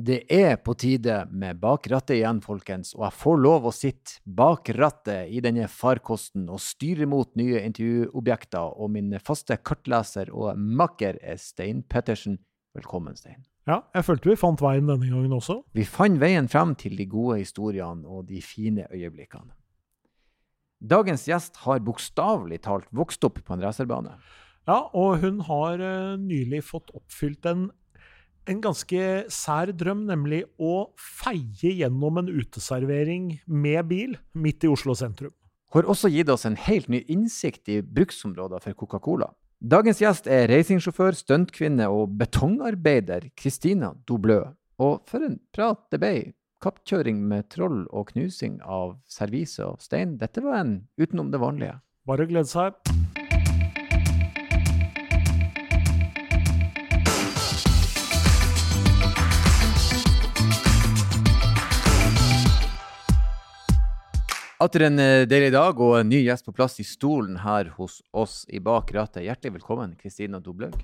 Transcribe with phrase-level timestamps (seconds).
[0.00, 4.20] Det er på tide med bak rattet igjen, folkens, og jeg får lov å sitte
[4.24, 10.56] bak rattet i denne farkosten og styre mot nye intervjuobjekter, og min faste kartleser og
[10.56, 12.38] makker er Stein Pettersen.
[12.78, 13.42] Velkommen, Stein.
[13.68, 15.58] Ja, jeg følte vi fant veien denne gangen også.
[15.76, 19.52] Vi fant veien frem til de gode historiene og de fine øyeblikkene.
[20.80, 24.14] Dagens gjest har bokstavelig talt vokst opp på en racerbane.
[24.70, 27.68] Ja, og hun har uh, nylig fått oppfylt en
[28.48, 29.02] en ganske
[29.32, 35.34] sær drøm, nemlig å feie gjennom en uteservering med bil midt i Oslo sentrum.
[35.70, 39.30] Har også gitt oss en helt ny innsikt i bruksområder for Coca-Cola.
[39.60, 44.40] Dagens gjest er racingsjåfør, stuntkvinne og betongarbeider Christina Doblø.
[44.80, 46.14] Og for en prat det ble!
[46.60, 51.78] Kappkjøring med troll og knusing av servise og stein, dette var en utenom det vanlige.
[52.04, 52.76] Bare glede seg.
[64.60, 68.02] Atter en eh, deilig dag og en ny gjest på plass i stolen her hos
[68.12, 69.22] oss i Bak rattet.
[69.24, 70.74] Hjertelig velkommen, Kristina Doblaug.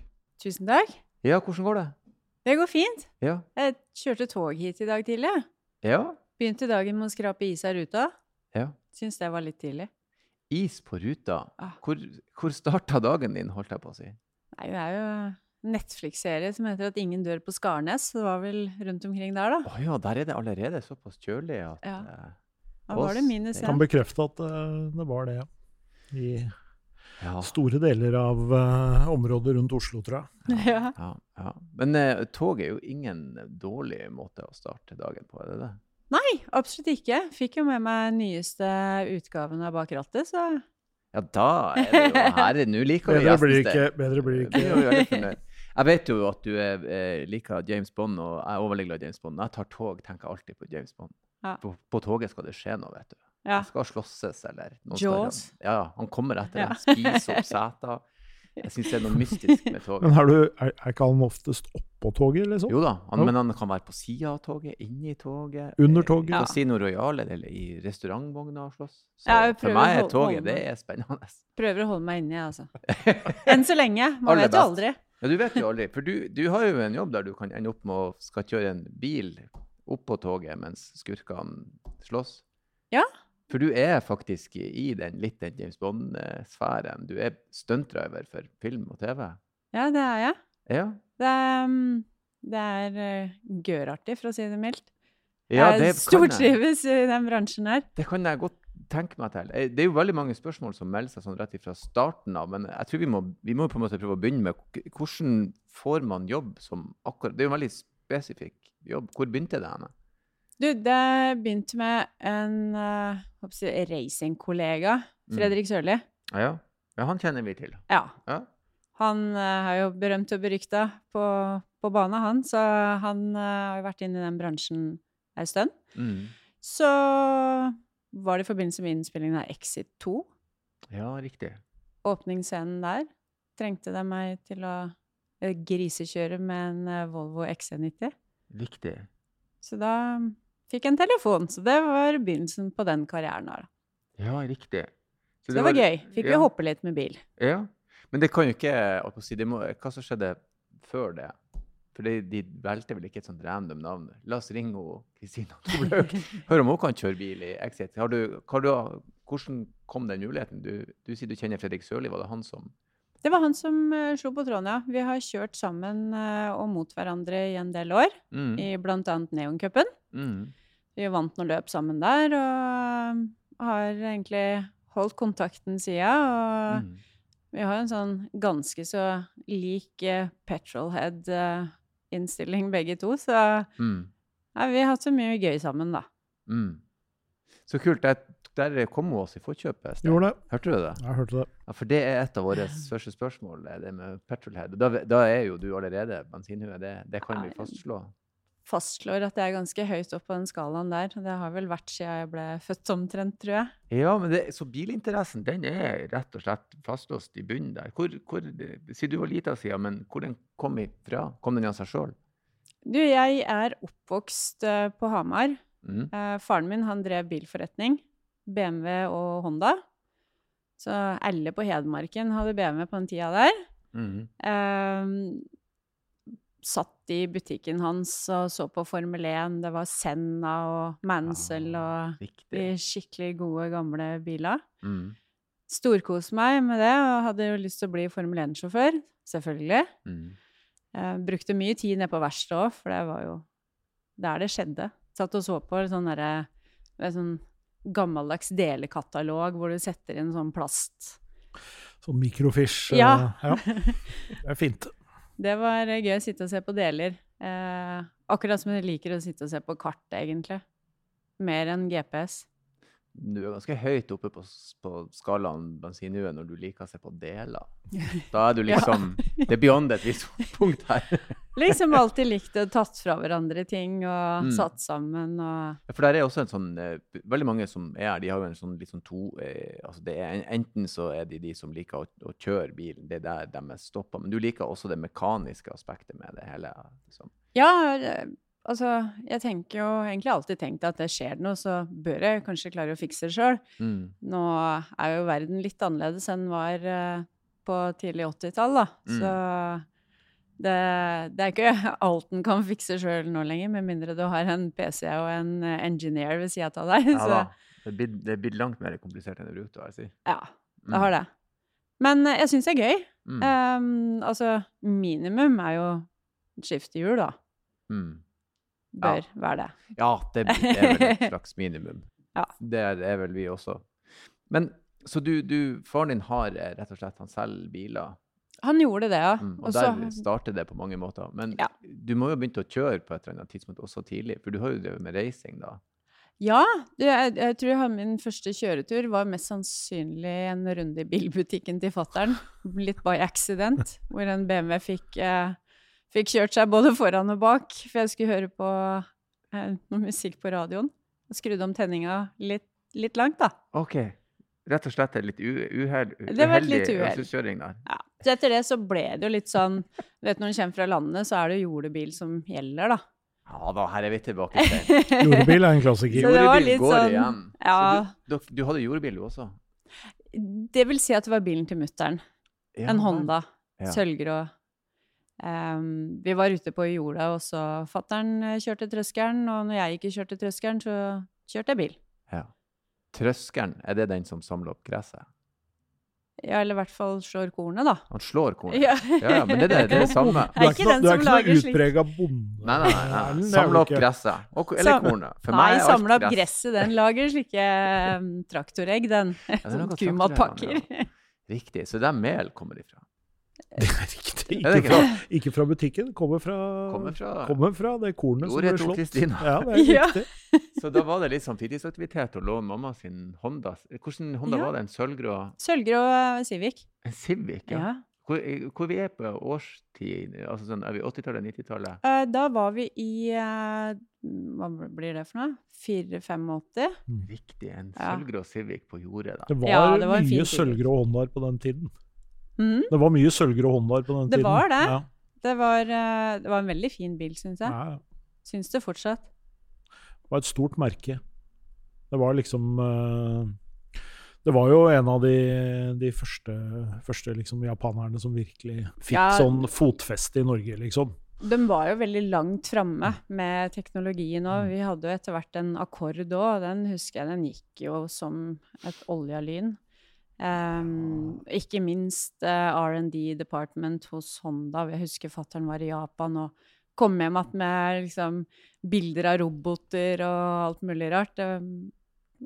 [0.41, 0.95] Tusen takk.
[1.27, 1.85] Ja, hvordan går det?
[2.49, 3.05] Det går fint.
[3.21, 3.35] Ja.
[3.59, 5.33] Jeg kjørte tog hit i dag tidlig.
[5.85, 5.99] Ja?
[6.41, 8.07] Begynte dagen med å skrape is av ruta.
[8.57, 8.71] Ja.
[8.97, 9.91] Syns det var litt tidlig.
[10.57, 11.43] Is på ruta.
[11.61, 11.77] Ah.
[11.85, 12.01] Hvor,
[12.41, 14.09] hvor starta dagen din, holdt jeg på å si?
[14.57, 15.05] Nei, det er jo
[15.77, 18.09] Netflix-serie som heter At ingen dør på Skarnes.
[18.17, 19.61] Det var vel rundt omkring der, da.
[19.69, 22.01] Å ja, der er det allerede såpass kjølig at Ja.
[22.87, 25.41] Eh, Da var det minus Jeg kan bekrefte at uh, det var det.
[26.15, 26.31] I
[27.23, 27.41] ja.
[27.43, 30.29] store deler av uh, området rundt Oslo, tror jeg.
[30.71, 30.93] Ja.
[30.97, 31.55] Ja, ja.
[31.81, 35.73] Men uh, tog er jo ingen dårlig måte å starte dagen på, er det det?
[36.15, 37.25] Nei, absolutt ikke.
[37.35, 38.69] Fikk jo med meg nyeste
[39.17, 40.47] utgaven av Bak rattet, så
[41.17, 42.61] Ja, da er det jo her.
[42.71, 43.89] Nå liker vi Bedre blir det ikke.
[43.99, 45.35] Bedre blir det ikke.
[45.77, 49.05] Jeg vet jo at du er, eh, liker James Bond, og jeg er glad i
[49.05, 49.37] James Bond.
[49.37, 51.13] Når jeg tar tog, tenker jeg alltid på James Bond.
[51.47, 51.55] Ja.
[51.63, 53.17] På, på toget skal det skje noe, vet du.
[53.47, 53.61] ja.
[53.63, 55.41] Det skal slåsses, eller noen Jaws.
[55.53, 56.69] skal- Ja, han kommer etter Ja.
[56.75, 57.99] deg, spiser opp seter.
[58.57, 60.03] Jeg syns det er noe mystisk med toget.
[60.09, 62.71] Men er, du, er, er ikke han oftest oppå toget, liksom?
[62.73, 63.27] Jo da, han, Jo.
[63.29, 65.75] men han kan være på sida av toget, inni toget.
[65.79, 66.31] Under eh, toget.
[66.31, 66.41] På Ja.
[66.47, 68.95] Casino Royale eller i restaurantvogna og slåss.
[69.21, 71.29] Så Ja, for meg er toget det er spennende.
[71.61, 72.65] Prøver å holde meg inni, altså.
[73.53, 74.09] Enn så lenge.
[74.23, 74.95] Man Aller vet jo aldri.
[75.21, 75.89] Ja, du vet jo aldri.
[75.93, 78.43] For du, du har jo en jobb der du kan ende opp med å skal
[78.49, 79.35] kjøre en bil
[79.87, 81.65] oppå toget mens skurkene
[82.07, 82.41] slåss.
[82.95, 83.05] Ja.
[83.51, 87.07] For du er faktisk i den litt den James Bond-sfæren.
[87.07, 89.23] Du er stuntdriver for film og TV.
[89.77, 90.37] Ja, det er jeg.
[90.79, 90.85] Ja.
[91.17, 92.05] Det er, um,
[92.43, 93.35] det er uh,
[93.67, 94.85] gørartig, for å si det mildt.
[95.53, 97.85] ja det, jeg, stortrives i den bransjen her.
[97.97, 98.59] det kan jeg godt
[98.91, 99.51] tenke meg til.
[99.55, 102.51] Eh, Det er jo veldig mange spørsmål som melder seg sånn rett fra starten av,
[102.51, 105.53] men jeg tror vi må, vi må på en måte prøve å begynne med hvordan
[105.71, 109.11] får man jobb som akkurat Det er jo en veldig spesifikk jobb.
[109.17, 109.91] Hvor begynte det henne?
[110.57, 111.01] Du, det
[111.43, 113.25] begynte med en uh,
[113.93, 115.41] racingkollega, Mm.
[115.41, 115.95] Fredrik Sørli.
[116.39, 116.53] Ja,
[116.95, 117.73] ja, han kjenner vi til.
[117.91, 118.05] Ja.
[118.31, 118.37] Ja.
[119.01, 121.25] Han uh, er jo berømt og berykta på,
[121.83, 122.63] på bane, han, så
[123.03, 124.85] han uh, har jo vært inne i den bransjen
[125.35, 125.75] ei stund.
[125.99, 126.29] Mm.
[126.63, 126.87] Så
[128.23, 130.15] var det i forbindelse med innspillingen av Exit 2.
[130.95, 131.51] Ja, riktig.
[132.07, 133.07] Åpningsscenen der
[133.59, 134.77] trengte de meg til å
[135.43, 138.15] eh, grisekjøre med en eh, Volvo XC90.
[138.55, 138.95] Riktig.
[139.61, 140.19] Så da
[140.71, 141.49] fikk jeg en telefon.
[141.51, 143.51] Så det var begynnelsen på den karrieren.
[143.51, 143.65] da.
[144.23, 144.87] Ja, riktig.
[145.47, 145.99] Så det var gøy.
[146.15, 146.43] Fikk vi ja.
[146.43, 147.19] hoppe litt med bil.
[147.43, 147.65] Ja.
[148.11, 148.75] Men det kan jo ikke
[149.23, 150.35] si, det må, Hva som skjedde
[150.87, 151.31] før det?
[151.97, 154.09] For de, de valgte vel ikke et sånt random navn.
[154.29, 154.83] La oss ringe
[155.17, 156.13] Kristina Tolaug.
[156.51, 157.95] Hør om hun kan kjøre bil i Exit.
[157.97, 158.69] Har du, har du,
[159.27, 160.61] hvordan kom den muligheten?
[160.65, 162.11] Du, du sier du kjenner Fredrik Sørli.
[162.13, 162.69] Var det han som
[163.23, 164.79] Det var han som uh, slo på tråden, ja.
[164.87, 168.55] Vi har kjørt sammen uh, og mot hverandre i en del år, mm.
[168.59, 169.85] i annet Neoncupen.
[170.15, 170.53] Mm.
[170.97, 173.17] Vi vant noen løp sammen der, og
[173.67, 174.67] har egentlig
[174.97, 176.07] holdt kontakten siden.
[176.07, 176.97] Og Mm.
[177.53, 184.07] vi har en sånn ganske så lik uh, petrolhead-innstilling begge to, så Mm.
[184.57, 186.03] ja, vi har hatt så mye gøy sammen, da.
[186.49, 186.81] Mm.
[187.67, 188.03] Så kult.
[188.03, 188.15] Der,
[188.57, 190.01] der kom hun oss i forkjøpet.
[190.01, 190.11] Sten.
[190.11, 190.49] Gjorde det.
[190.53, 190.93] Hørte du det?
[191.03, 191.49] Jeg hørte det.
[191.67, 194.77] Ja, For det er et av våre første spørsmål, det med petrolhead.
[194.81, 196.79] Da, da er jo du allerede bensinhue.
[196.83, 198.01] Det, det kan vi fastslå.
[198.67, 201.13] Fastslår at jeg er ganske høyt opp på den skalaen der.
[201.15, 204.01] Det har vel vært siden jeg ble født omtrent, tror jeg.
[204.01, 207.93] Ja, men det, så bilinteressen den er rett og slett fastlåst i bunnen der.
[207.95, 211.29] Hvor, hvor, Siden du var lita siden, men hvor den kom ifra?
[211.45, 212.17] Kom den av seg sjøl?
[212.87, 215.55] Du, jeg er oppvokst eh, på Hamar.
[215.87, 216.09] Mm.
[216.11, 218.01] Eh, faren min han drev bilforretning.
[218.47, 219.75] BMW og Honda.
[220.81, 223.61] Så alle på Hedmarken hadde BMW på den tida der.
[223.97, 224.27] Mm.
[224.45, 225.13] Eh,
[226.67, 229.61] satt i butikken hans og så på Formel 1.
[229.63, 234.63] Det var Senna og Mansell Ah, og de skikkelig gode, gamle biler.
[234.85, 235.15] Mm.
[235.71, 239.01] Storkoste meg med det, og hadde jo lyst til å bli Formel 1-sjåfør.
[239.27, 239.83] Selvfølgelig.
[240.07, 240.27] Mm.
[240.97, 243.35] Eh, brukte mye tid nede på verkstedet òg, for det var jo
[244.23, 244.91] der det skjedde.
[245.17, 246.31] Satt og så på sånn derre
[246.97, 247.37] er sånn
[247.95, 251.17] gammeldags delekatalog hvor du setter inn sånn plast.
[252.05, 252.93] Sånn mikrofish.
[252.93, 253.33] eh, Ja.
[253.43, 253.55] ja.
[253.57, 254.87] Det er fint.
[255.39, 257.17] Det var eh, gøy å sitte og se på deler.
[257.45, 257.99] Eh,
[258.33, 260.61] akkurat som jeg liker å sitte og se på kart, egentlig.
[261.45, 262.47] Mer enn GPS.
[263.17, 264.43] Du er ganske høyt oppe på,
[264.85, 267.65] på skalaen bensinhue når du liker å se på deler.
[268.33, 268.77] Da er du Ja.
[268.81, 271.05] liksom Det er beyond et visst punkt her.
[271.57, 274.51] Liksom alltid likt å tatt fra hverandre ting og Mm.
[274.53, 278.21] satt sammen og For der er også en sånn eh, Veldig mange som er her,
[278.21, 281.25] de har jo en sånn litt sånn to eh, altså det er, Enten så er
[281.25, 284.19] de de som liker å, å kjøre bilen, det er der de er stoppa.
[284.21, 286.75] Men du liker også det mekaniske aspektet med det hele.
[287.09, 287.31] Liksom.
[287.57, 287.73] Ja,
[288.69, 288.91] altså
[289.25, 292.93] Jeg tenker jo egentlig alltid tenkt at det skjer noe, så bør jeg kanskje klare
[292.93, 293.59] å fikse det sjøl.
[293.81, 294.11] Mm.
[294.29, 294.45] Nå
[294.99, 297.25] er jo verden litt annerledes enn den var eh,
[297.67, 298.87] på tidlig 80-tall, da.
[299.09, 299.19] Mm.
[299.21, 299.31] Så
[300.63, 300.75] det,
[301.37, 301.73] det er ikke
[302.09, 305.51] alt en kan fikse sjøl nå lenger, med mindre du har en PC og en
[305.67, 307.11] eh, engineer ved sida av deg.
[307.17, 307.41] Ja Så.
[307.87, 309.95] Det er blitt- det er blitt langt mer komplisert enn det bruker å være.
[309.95, 310.07] Si.
[310.27, 310.39] ja,
[310.91, 311.25] det har det.
[312.03, 313.05] Men eh, jeg syns det er gøy.
[313.27, 313.43] Mm.
[313.43, 314.49] Um, altså,
[314.83, 315.87] minimum er jo
[316.67, 317.29] skiftehjul, da.
[317.93, 318.11] Mm.
[318.97, 319.69] Bør være det.
[320.01, 322.03] Ja, det, det er vel et slags minimum.
[322.37, 322.45] Ja.
[322.59, 323.79] Det er, er vel vi også.
[324.51, 324.71] Men
[325.07, 328.17] så du, du Faren din har eh, rett og slett Han selger biler,
[328.65, 329.37] Han gjorde det, ja.
[329.37, 331.29] mm, og Og så- der starter det på mange måter.
[331.35, 331.67] Men Ja.
[331.83, 334.59] du må jo begynne å kjøre på et eller annet tidspunkt også tidlig, for du
[334.61, 335.79] har jo drevet med racing da.
[336.39, 336.63] Ja,
[336.99, 341.91] jeg, jeg tror jeg min første kjøretur var mest sannsynlig en runde i bilbutikken til
[341.91, 342.37] fattern.
[342.77, 345.55] Litt by accident, hvor en BMW fikk, eh,
[346.13, 347.73] fikk kjørt seg både foran og bak.
[347.91, 349.05] For jeg skulle høre på
[349.55, 350.91] eh, noe musikk på radioen.
[351.31, 353.49] Og skrudde om tenninga litt, litt langt, da.
[353.75, 353.97] OK.
[354.69, 357.75] Rett og slett et litt uhell, uheldig kjøring øvelseskjøring der.
[357.89, 357.99] Ja.
[358.25, 360.87] Så etter det så ble det jo litt sånn Du vet når du kommer fra
[360.89, 362.99] landet, så er det jo jordebil som gjelder, da.
[363.47, 366.25] Ja da, her er vi tilbake til Jordebil er en klassiker.
[366.25, 367.43] Så det var Jordebil litt går sånn- igjen.
[367.63, 367.77] ja.
[368.27, 369.47] Så du, du hadde jordebil du også?
[370.77, 372.19] Det vil si at det var bilen til mutter'n.
[372.77, 372.99] Ja, En.
[373.05, 373.39] Honda.
[373.81, 373.93] Ja.
[373.95, 374.41] Sølvgrå.
[375.45, 377.61] Um, vi var ute på jorda, og så
[377.93, 380.95] fattern eh, kjørte trøskeren, og når jeg ikke kjørte trøskeren, så
[381.53, 381.97] kjørte jeg bil.
[382.33, 382.43] Ja.
[383.17, 385.23] Trøskeren, er det den som samler opp gresset?
[386.45, 387.95] Ja, eller i hvert fall slår kornet, da.
[388.13, 388.77] Han slår kornet?
[388.83, 388.93] Ja.
[389.09, 390.43] Ja, ja, men det, det, det er det samme.
[390.53, 391.71] Du er ikke den du er ikke slik.
[391.73, 392.67] utprega bonde.
[392.69, 393.47] Nei, nei, nei.
[393.55, 394.45] Samle opp gresset.
[394.53, 395.41] Og, eller Sam- kornet.
[395.47, 396.35] For Nei, meg er alt opp gress.
[396.37, 396.77] gresset.
[396.77, 397.67] Den lager slike
[398.21, 399.33] um, traktoregg, den.
[399.49, 400.77] Ja, Sånn kumatpakker.
[400.93, 401.09] Ja.
[401.57, 401.87] Riktig.
[401.89, 403.01] Så der mel kommer ifra.
[403.81, 404.57] Det er riktig.
[404.61, 404.99] Ikke ikke fra,
[405.39, 406.13] ikke fra butikken.
[406.17, 406.57] Kommer fra,
[406.93, 408.97] Kommer fra kommer fra det kornet som ble slått.
[409.01, 409.41] Kristina.
[409.43, 410.07] Ja, det er Ja.
[410.07, 410.61] riktig.
[410.81, 413.75] Så da var det litt sånn fritidsaktivitet å låne mamma sin Honda.
[413.99, 414.65] Hvordan Honda Ja.
[414.69, 414.85] var det?
[414.87, 416.03] En sølvgrå Sølvgrå
[416.39, 416.87] eh, Civic.
[417.05, 417.65] En Civic?
[417.75, 417.79] Ja.
[417.83, 417.95] Ja.
[418.27, 418.41] Hvor,
[418.75, 420.33] hvor vi er på årstid?
[420.51, 422.01] Altså sånn, er vi 80-tallet, 90-tallet?
[422.07, 423.93] Eh, Da var vi i eh,
[424.27, 425.53] Hva blir det for noe?
[425.79, 426.97] 4-85?
[427.29, 427.71] Riktig.
[427.71, 428.17] En Ja.
[428.17, 429.45] sølvgrå Civic på jordet, da.
[429.49, 431.91] Det var, Ja, det var mye sølvgrå Hondaer på den tiden.
[432.59, 432.83] Mhm.
[432.91, 434.49] Det var mye sølvgrå Hondaer på den Det tiden.
[434.51, 434.83] var det.
[434.89, 435.01] Ja.
[435.43, 437.71] Det, var, eh, det var en veldig fin bil, syns jeg.
[437.71, 437.99] Ja, ja.
[438.47, 439.21] Syns det fortsatt.
[439.21, 441.19] Det var et stort merke.
[442.11, 443.47] Det var liksom eh,
[444.47, 446.55] Det var jo en av de, de første,
[447.03, 449.31] første liksom, japanerne som virkelig fikk Ja.
[449.39, 451.13] sånn fotfeste i Norge, liksom.
[451.43, 454.71] De var jo veldig langt framme med teknologien òg.
[454.71, 458.59] Vi hadde jo etter hvert en Akkord òg, den husker jeg den gikk jo som
[458.87, 459.77] et olja lyn.
[460.39, 464.87] Ehm, ikke minst uh, R&D department hos Honda.
[464.93, 466.67] Jeg husker fattern var i Japan og
[466.97, 468.43] kom hjem igjen med liksom,
[468.89, 471.37] bilder av roboter og alt mulig rart.
[471.41, 471.65] Var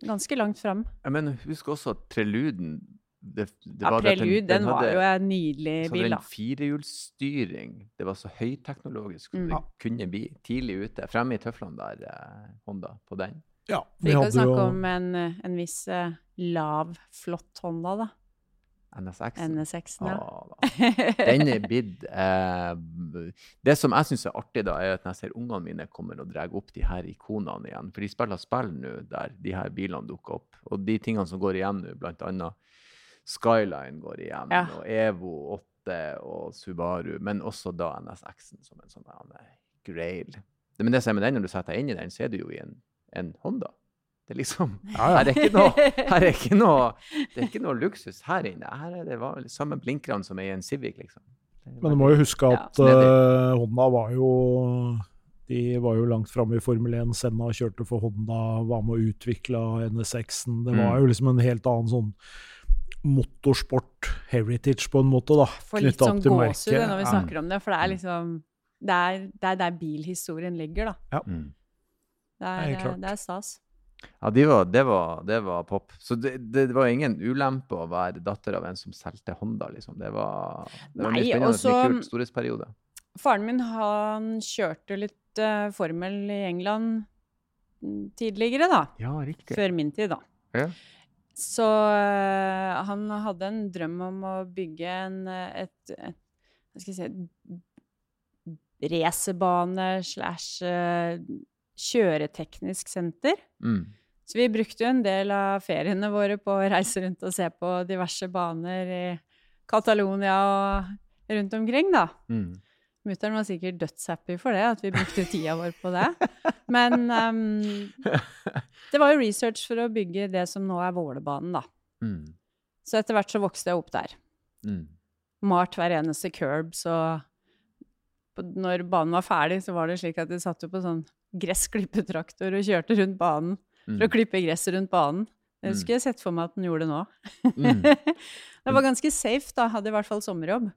[0.07, 0.85] ganske langt fram.
[1.11, 2.79] Men husk også at Preluden
[3.21, 6.15] det, det Ja, var det Prelude, den, var hadde- jo en nydelig så hadde bil,
[6.15, 7.73] den firehjulsstyring.
[7.99, 9.49] Det var så høyteknologisk Mm.
[9.51, 10.23] det kunne bli.
[10.43, 11.07] Tidlig ute.
[11.11, 13.43] Fremme i tøflene der, eh, Honda, på den.
[13.71, 16.13] Ja, Vi kan snakke om en, en viss eh,
[16.55, 18.09] lav, flott Honda, da.
[19.01, 19.37] NSX.
[19.47, 20.17] NSX-en, ja.
[20.19, 20.69] Ja, da.
[21.29, 22.73] Den er blitt eh,
[23.63, 26.19] Det som jeg syns er artig, da, er at når jeg ser ungene mine kommer
[26.25, 27.93] og drar opp de her ikonene igjen.
[27.95, 30.59] For de spiller spill nå der de her bilene dukker opp.
[30.73, 32.59] Og de tingene som går igjen nå, annet
[33.31, 34.65] Skyline går igjen, Ja.
[34.75, 39.07] og Evo 8 og Subaru, men også da NSX-en som en sånn
[39.87, 40.35] grail.
[40.81, 42.33] Men det som er med den, når du setter deg inn i den, så er
[42.33, 42.75] du jo i en,
[43.17, 43.67] en Honda.
[44.29, 46.93] Det er liksom Ja, her er ikke noe, her er ikke noe,
[47.35, 48.67] det er ikke noe luksus her inne.
[48.71, 51.23] Her er det var- samme blinkerne som er i en Civic, liksom.
[51.83, 54.31] Men du må jo huske at ja, uh, Honda var jo
[55.51, 57.11] de var jo langt framme i Formel 1.
[57.19, 60.61] Senna kjørte for Honda, var med og utvikla NSX-en.
[60.65, 61.01] Det var Mm.
[61.01, 62.13] jo liksom en helt annen sånn
[63.03, 65.47] motorsport-heritage, på en måte, da.
[65.71, 68.31] Får litt sånn opp til gåsehud når vi snakker om det, for det er liksom
[68.81, 71.21] Det er, det er der bilhistorien ligger, da.
[71.27, 71.53] Mm.
[72.41, 73.01] Det er, klart.
[73.03, 73.59] det er stas.
[74.21, 75.93] Ja, de var, det, var, det var pop.
[75.99, 79.99] Så det, det var ingen ulempe å være datter av en som solgte Honda, liksom.
[80.01, 82.09] Det var, det var Nei, mye spennende, også, mye kult.
[82.09, 82.71] Storhetsperiode.
[83.21, 87.03] Faren min han kjørte litt uh, formel i England
[87.85, 88.85] mm, tidligere, da.
[89.03, 89.57] Ja, riktig.
[89.59, 90.21] Før min tid, da.
[90.57, 90.69] Ja.
[91.37, 96.17] Så uh, han hadde en drøm om å bygge en, eh, et, et
[96.71, 97.61] Hva skal jeg si
[98.81, 101.21] Racerbane slash eh,
[101.81, 103.41] kjøreteknisk senter.
[103.65, 103.85] Mm.
[104.31, 107.49] Så vi brukte jo en del av feriene våre på å reise rundt og se
[107.51, 109.05] på diverse baner i
[109.71, 112.07] Catalonia og rundt omkring, da.
[112.31, 112.53] Mm.
[113.09, 116.07] Mutter'n var sikkert dødshappy for det, at vi brukte tida vår på det.
[116.71, 117.89] Men um,
[118.93, 121.65] det var jo research for å bygge det som nå er Vålerbanen, da.
[122.05, 122.29] Mm.
[122.87, 124.15] Så etter hvert så vokste jeg opp der.
[124.67, 124.85] Mm.
[125.49, 126.95] Malt hver eneste curb, så
[128.41, 131.03] når banen var ferdig, så var det slik at de satt jo på sånn
[131.39, 134.13] gressklippertraktor og kjørte rundt banen for å Mm.
[134.13, 135.27] klippe gresset rundt banen.
[135.63, 135.77] Det Mm.
[135.77, 137.07] skulle jeg sett for meg at den gjorde nå.
[137.57, 137.83] Mm.
[138.65, 139.69] det var ganske safe, da.
[139.69, 140.73] Hadde i hvert fall sommerjobb.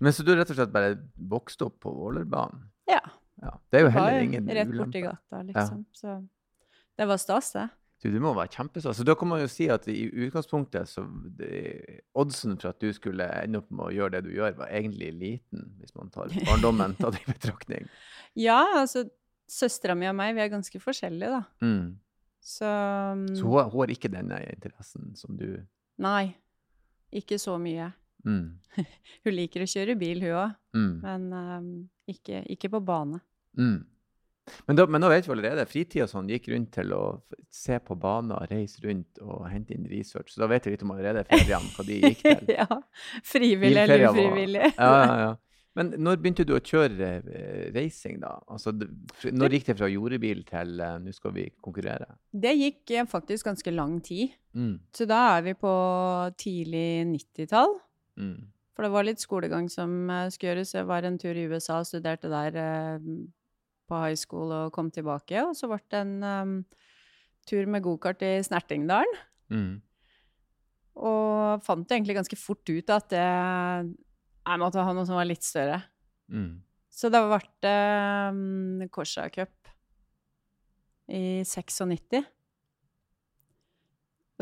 [0.00, 2.68] Men så du rett og slett bare vokste opp på Vålerbanen?
[2.88, 3.00] Ja.
[3.42, 3.56] Ja.
[3.70, 4.54] Det er jo heller jo ulempe.
[4.54, 5.86] rett borti gata, liksom.
[5.92, 6.28] Så
[6.98, 7.70] det var stas, det.
[8.02, 8.96] Du, det må være kjempestas.
[8.98, 11.04] Så da kan man jo si at i utgangspunktet så
[11.38, 14.66] det, Oddsen for at du skulle ende opp med å gjøre det du gjør, var
[14.74, 17.86] egentlig liten, hvis man tar barndommen tatt i betraktning.
[18.34, 19.08] Ja, altså
[19.52, 21.42] Søstera mi og meg, vi er ganske forskjellige, da.
[21.64, 21.90] Mm.
[22.42, 25.46] Så, um, Så hun, hun har ikke denne interessen som du
[26.02, 26.32] Nei.
[27.12, 27.90] Ikke så mye.
[28.24, 28.46] mm.
[29.26, 30.92] Hun liker å kjøre bil, hun òg, Mm.
[31.04, 31.66] men um,
[32.08, 33.18] ikke, ikke på bane.
[33.60, 33.82] Mm.
[34.66, 35.66] Men, da, men da vet vi allerede.
[35.70, 37.02] Fritida sånn gikk rundt til å
[37.52, 40.32] se på baner, reise rundt og hente inn research.
[40.32, 42.50] Så da vet vi litt om allerede feriene, hva de gikk til.
[42.58, 42.66] ja.
[43.28, 44.64] Frivillig eller ufrivillig.
[44.72, 45.32] Ja, ja, ja.
[45.78, 48.34] Men når begynte du å kjøre eh, racing, da?
[48.52, 48.74] Altså,
[49.32, 52.10] når gikk det fra jordebil til uh, nå skal vi konkurrere?
[52.28, 54.34] Det gikk uh, faktisk ganske lang tid.
[54.52, 54.74] Mm.
[54.92, 55.72] Så da er vi på
[56.40, 57.78] tidlig 90-tall.
[58.20, 58.36] Mm.
[58.76, 60.74] For det var litt skolegang som uh, skulle gjøres.
[60.76, 62.60] Jeg var en tur i USA og studerte der
[63.88, 65.40] på high school og kom tilbake.
[65.46, 66.54] Og så ble det en um,
[67.48, 69.20] tur med gokart i Snertingdalen.
[69.52, 69.80] Mm.
[71.00, 73.28] Og fant egentlig ganske fort ut at det,
[74.46, 75.80] jeg måtte ha noe som var litt større.
[76.32, 76.62] Mm.
[76.92, 77.76] Så det ble det
[78.34, 79.70] um, Korsa Cup
[81.12, 82.22] i 96.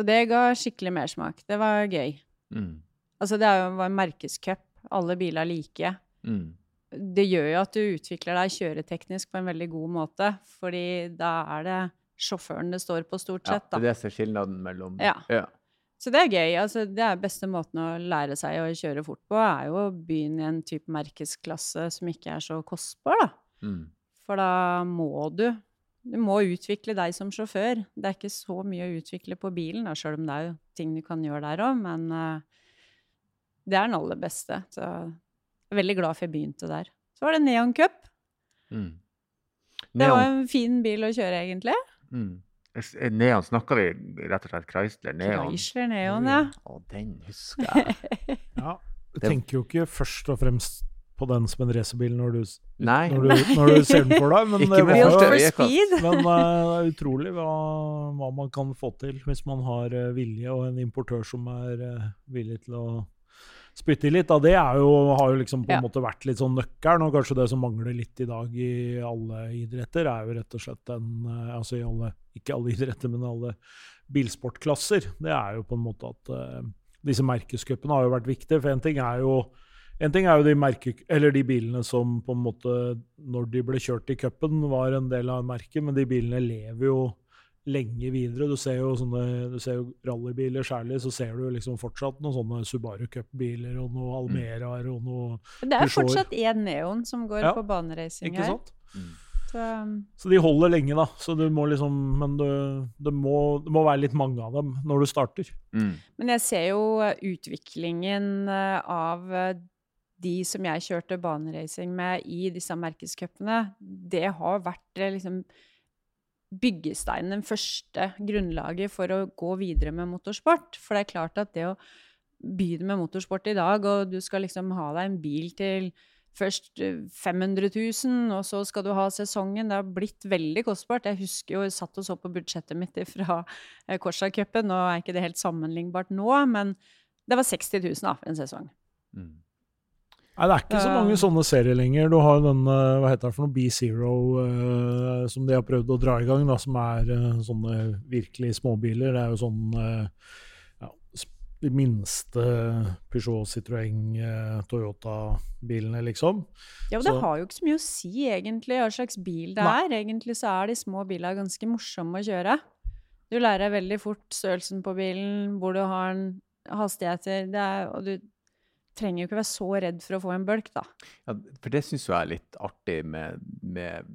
[0.01, 1.43] Og det ga skikkelig mersmak.
[1.49, 2.15] Det var gøy.
[2.55, 2.73] Mm.
[3.21, 4.63] Altså, det var en merkescup.
[4.91, 5.93] Alle biler like.
[6.25, 6.55] Mm.
[6.91, 10.85] Det gjør jo at du utvikler deg kjøreteknisk på en veldig god måte, fordi
[11.19, 11.81] da er det
[12.21, 13.69] sjåføren det står på, stort Ja, sett.
[13.71, 13.87] det er da.
[13.87, 15.15] det som er skilnaden mellom Ja.
[15.31, 15.45] ja.
[16.01, 16.55] Så det er gøy.
[16.63, 19.89] Altså, det er beste måten å lære seg å kjøre fort på, er jo å
[19.93, 23.29] begynne i en type merkesklasse som ikke er så kostbar, da.
[23.67, 23.83] Mm.
[24.25, 24.53] For da
[24.89, 25.51] må du
[26.01, 27.83] Du må utvikle deg som sjåfør.
[27.93, 30.55] Det er ikke så mye å utvikle på bilen, da, sjøl om det er jo
[30.81, 32.63] ting du kan gjøre der òg, men uh,
[33.69, 34.63] det er den aller beste.
[34.73, 36.89] Så jeg er veldig glad for jeg begynte der.
[37.13, 38.09] Så var det Neon Cup.
[38.73, 38.95] Mm.
[39.93, 41.77] Det var en fin bil å kjøre, egentlig.
[42.17, 42.33] mm.
[42.79, 43.87] Eh, Neon snakker vi
[44.31, 45.51] rett og slett Chrysler Neon?
[45.51, 46.45] Chrysler Neon, ja.
[46.63, 48.39] Å, den husker jeg.
[48.61, 48.77] Ja,
[49.15, 50.85] du tenker jo ikke først og fremst
[51.21, 52.43] på den som en racerbil når, du
[52.87, 53.15] når,
[53.53, 54.85] når du ser den for deg, men det var.
[54.89, 56.37] Men eh, det
[56.79, 57.49] er utrolig hva,
[58.17, 61.83] hva man kan få til hvis man har uh, vilje og en importør som er
[61.83, 62.85] uh, villig til å
[63.81, 64.29] spytte litt.
[64.29, 64.39] Da.
[64.43, 65.85] Det er jo, har jo liksom på en Ja.
[65.85, 69.47] måte vært litt sånn nøkkelen, og kanskje det som mangler litt i dag i alle
[69.57, 73.25] idretter, er jo rett og slett den eh, Altså i alle, ikke alle idretter, men
[73.27, 73.55] alle
[74.11, 75.09] bilsportklasser.
[75.23, 76.63] Det er jo på en måte at uh,
[77.07, 78.61] disse merkescupene har jo vært viktige.
[78.61, 79.35] For en ting er jo
[80.01, 82.75] en ting er jo de, merke, eller de bilene som på en måte,
[83.21, 86.87] når de ble kjørt i cupen, var en del av merket, men de bilene lever
[86.89, 87.11] jo
[87.71, 88.49] lenge videre.
[88.51, 89.23] Du ser jo sånne,
[89.55, 93.95] du ser jo rallybiler særlig, så ser du liksom fortsatt noen sånne Subaru Cup-biler og
[93.95, 95.97] noen Almeraer og noe Det er Peugeot.
[95.97, 98.55] fortsatt én Neon som går Ja, på baneracing Ikke her.
[98.57, 98.73] sant?
[98.95, 99.11] Mm.
[99.51, 99.63] Så,
[100.23, 101.07] Så de holder lenge, da.
[101.19, 102.51] Så du må liksom Men det,
[103.03, 105.49] det, må, det må være litt mange av dem når du starter.
[105.75, 105.95] Mm.
[106.23, 109.57] Men jeg ser jo eh, utviklingen eh, av eh,
[110.21, 113.75] de som jeg kjørte baneracing med i disse merkescupene.
[113.81, 115.41] Det har vært liksom
[116.51, 120.79] byggesteinen, den første grunnlaget for å gå videre med motorsport.
[120.81, 121.77] For det er klart at det å
[122.41, 125.91] begynne med motorsport i dag, og du skal liksom ha deg en bil til
[126.37, 129.71] først eh, 500 000, og så skal du ha sesongen.
[129.71, 131.09] Det har blitt veldig kostbart.
[131.11, 133.43] Jeg husker jo, jeg satt og så på budsjettet mitt fra
[133.87, 134.71] eh, Korsa-cupen.
[134.71, 136.75] Nå er ikke det helt sammenlignbart nå, men
[137.31, 138.71] det var 60 000 da, for en sesong.
[139.17, 139.33] Mm.
[140.41, 142.07] Nei, det er ikke så mange sånne serier lenger.
[142.09, 145.91] Du har jo den, hva heter det for noe, B-Zero, eh, som de har prøvd
[145.93, 147.75] å dra i gang, da, som er eh, sånne
[148.09, 149.13] virkelig småbiler.
[149.13, 150.33] Det er jo sånn eh,
[150.81, 150.89] ja,
[151.61, 152.47] de minste
[153.13, 156.41] Peugeot, Citroën, eh, Toyota-bilene, liksom.
[156.89, 159.53] Ja, og det Så- har jo ikke så mye å si, egentlig, hva slags bil
[159.55, 159.85] det Nei.
[159.85, 159.97] er.
[160.01, 162.59] Egentlig så er de små bilene ganske morsomme å kjøre.
[163.31, 166.17] Du lærer veldig fort størrelsen på bilen, hvor du har
[166.71, 168.19] hastigheter, det er, og du
[168.99, 170.85] trenger jo ikke være så redd for å få en bølk, da.
[171.29, 174.11] Ja, for det syns jeg er litt artig med, med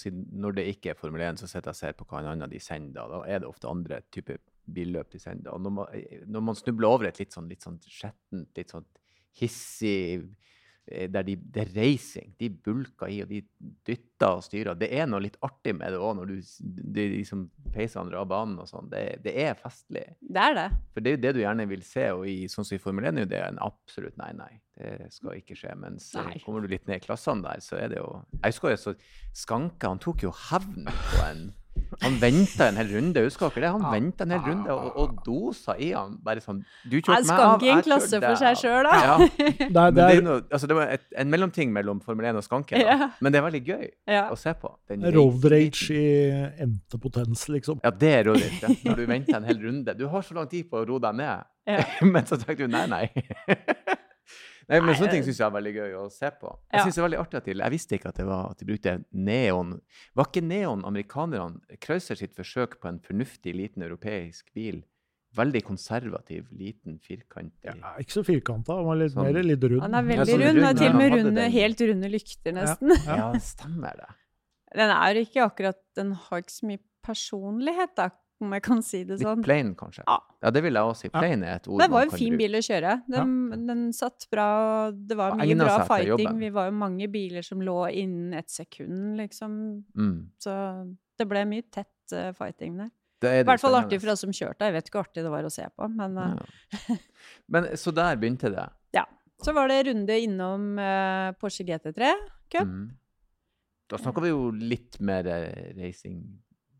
[0.00, 2.30] si, Når det ikke er Formel 1, så sitter jeg og ser på hva en
[2.34, 3.14] annen de sender.
[3.14, 5.54] Da er det ofte andre typer billøp de sender.
[5.54, 8.86] Og når man, når man snubler over et litt sånn, litt sånn skjettent, litt sånn
[9.38, 10.26] hissig
[11.12, 12.32] der de, det er racing.
[12.40, 13.42] De bulker i, og de
[13.86, 14.78] dytter og styrer.
[14.78, 16.52] Det er noe litt artig med det òg, når du,
[16.96, 18.88] de liksom peiser andre av banen og sånn.
[18.92, 20.06] Det, det er festlig.
[20.20, 20.68] Det er det.
[20.94, 23.10] For det er jo det du gjerne vil se, og i, sånn som i Formel
[23.10, 24.52] 1 er jo det en absolutt nei, nei.
[24.78, 25.72] Det skal ikke skje.
[25.80, 26.40] Mens eh, Nei.
[26.44, 28.92] kommer du litt ned i klassene der, så er det jo Jeg husker jo så
[29.36, 31.48] Skanke, han tok jo hevn på en
[32.02, 33.70] Han venta en hel runde, husker dere det?
[33.74, 36.16] Han venta en hel runde og, og dosa i han.
[36.24, 38.98] Bare sånn Du kjørte meg av, jeg klasse for seg sjøl, da?
[39.04, 39.16] Ja.
[39.58, 42.38] Det er, det det, er noe, altså det var et, en mellomting mellom Formel 1
[42.40, 42.96] og skanken da.
[42.98, 43.08] Ja.
[43.24, 44.24] men det er veldig gøy Ja.
[44.32, 44.70] å se på.
[44.90, 46.06] Den road rage i
[46.64, 47.80] endte potens, liksom.
[47.84, 48.60] Ja, det er road rage.
[48.62, 48.74] ja.
[48.88, 49.94] Når du venter en hel runde.
[49.98, 51.48] Du har så lang tid på å roe deg ned.
[51.68, 51.82] Ja.
[52.14, 53.04] men så tenker du nei, nei.
[54.68, 56.52] nei, men sånne ting syns jeg er veldig gøy å se på.
[56.72, 58.60] Jeg synes det er veldig artig at de, jeg visste ikke at, det var, at
[58.60, 59.72] de brukte neon.
[60.18, 64.82] Var ikke neon amerikanerne Krauser sitt forsøk på en fornuftig, liten europeisk bil?
[65.36, 69.82] Veldig konservativ, liten, firkantig Ja, ikke så firkanta, han var litt Sånn- mer litt rund.
[69.84, 70.62] Han er veldig sånn rund.
[70.64, 72.94] og til og med ja, runde, helt runde lykter, nesten.
[73.04, 74.08] Ja, stemmer det.
[74.76, 78.08] Den er ikke akkurat Den har ikke så mye personlighet, da,
[78.44, 79.42] om jeg kan si det Litt sånn.
[79.44, 80.04] plain, kanskje.
[80.06, 80.18] Ja.
[80.44, 81.08] Ja, det vil jeg også si.
[81.10, 81.18] Ja.
[81.18, 82.42] Plain er et ord Det var jo en fin bruke.
[82.44, 82.92] bil å kjøre.
[83.10, 83.32] Den,
[83.66, 84.46] den satt bra,
[84.88, 86.38] og det var mye bra fighting.
[86.38, 89.58] Vi var jo mange biler som lå innen ett sekund, liksom.
[89.98, 90.14] Mm.
[90.38, 90.54] Så
[91.18, 92.92] det ble mye tett uh, fighting der.
[93.18, 93.88] Det er I hvert fall spennende.
[93.90, 94.68] artig for oss som kjørte.
[94.68, 96.38] Jeg vet ikke hvor artig det var å se på, men uh.
[96.38, 96.96] Ja.
[97.50, 98.68] Men så der begynte det.
[98.98, 99.04] Ja.
[99.42, 102.14] så var det runde innom uh, Porsche GT3
[102.50, 102.62] Cup.
[102.70, 102.86] Mm.
[103.88, 105.72] Da snakker vi jo litt mer eh,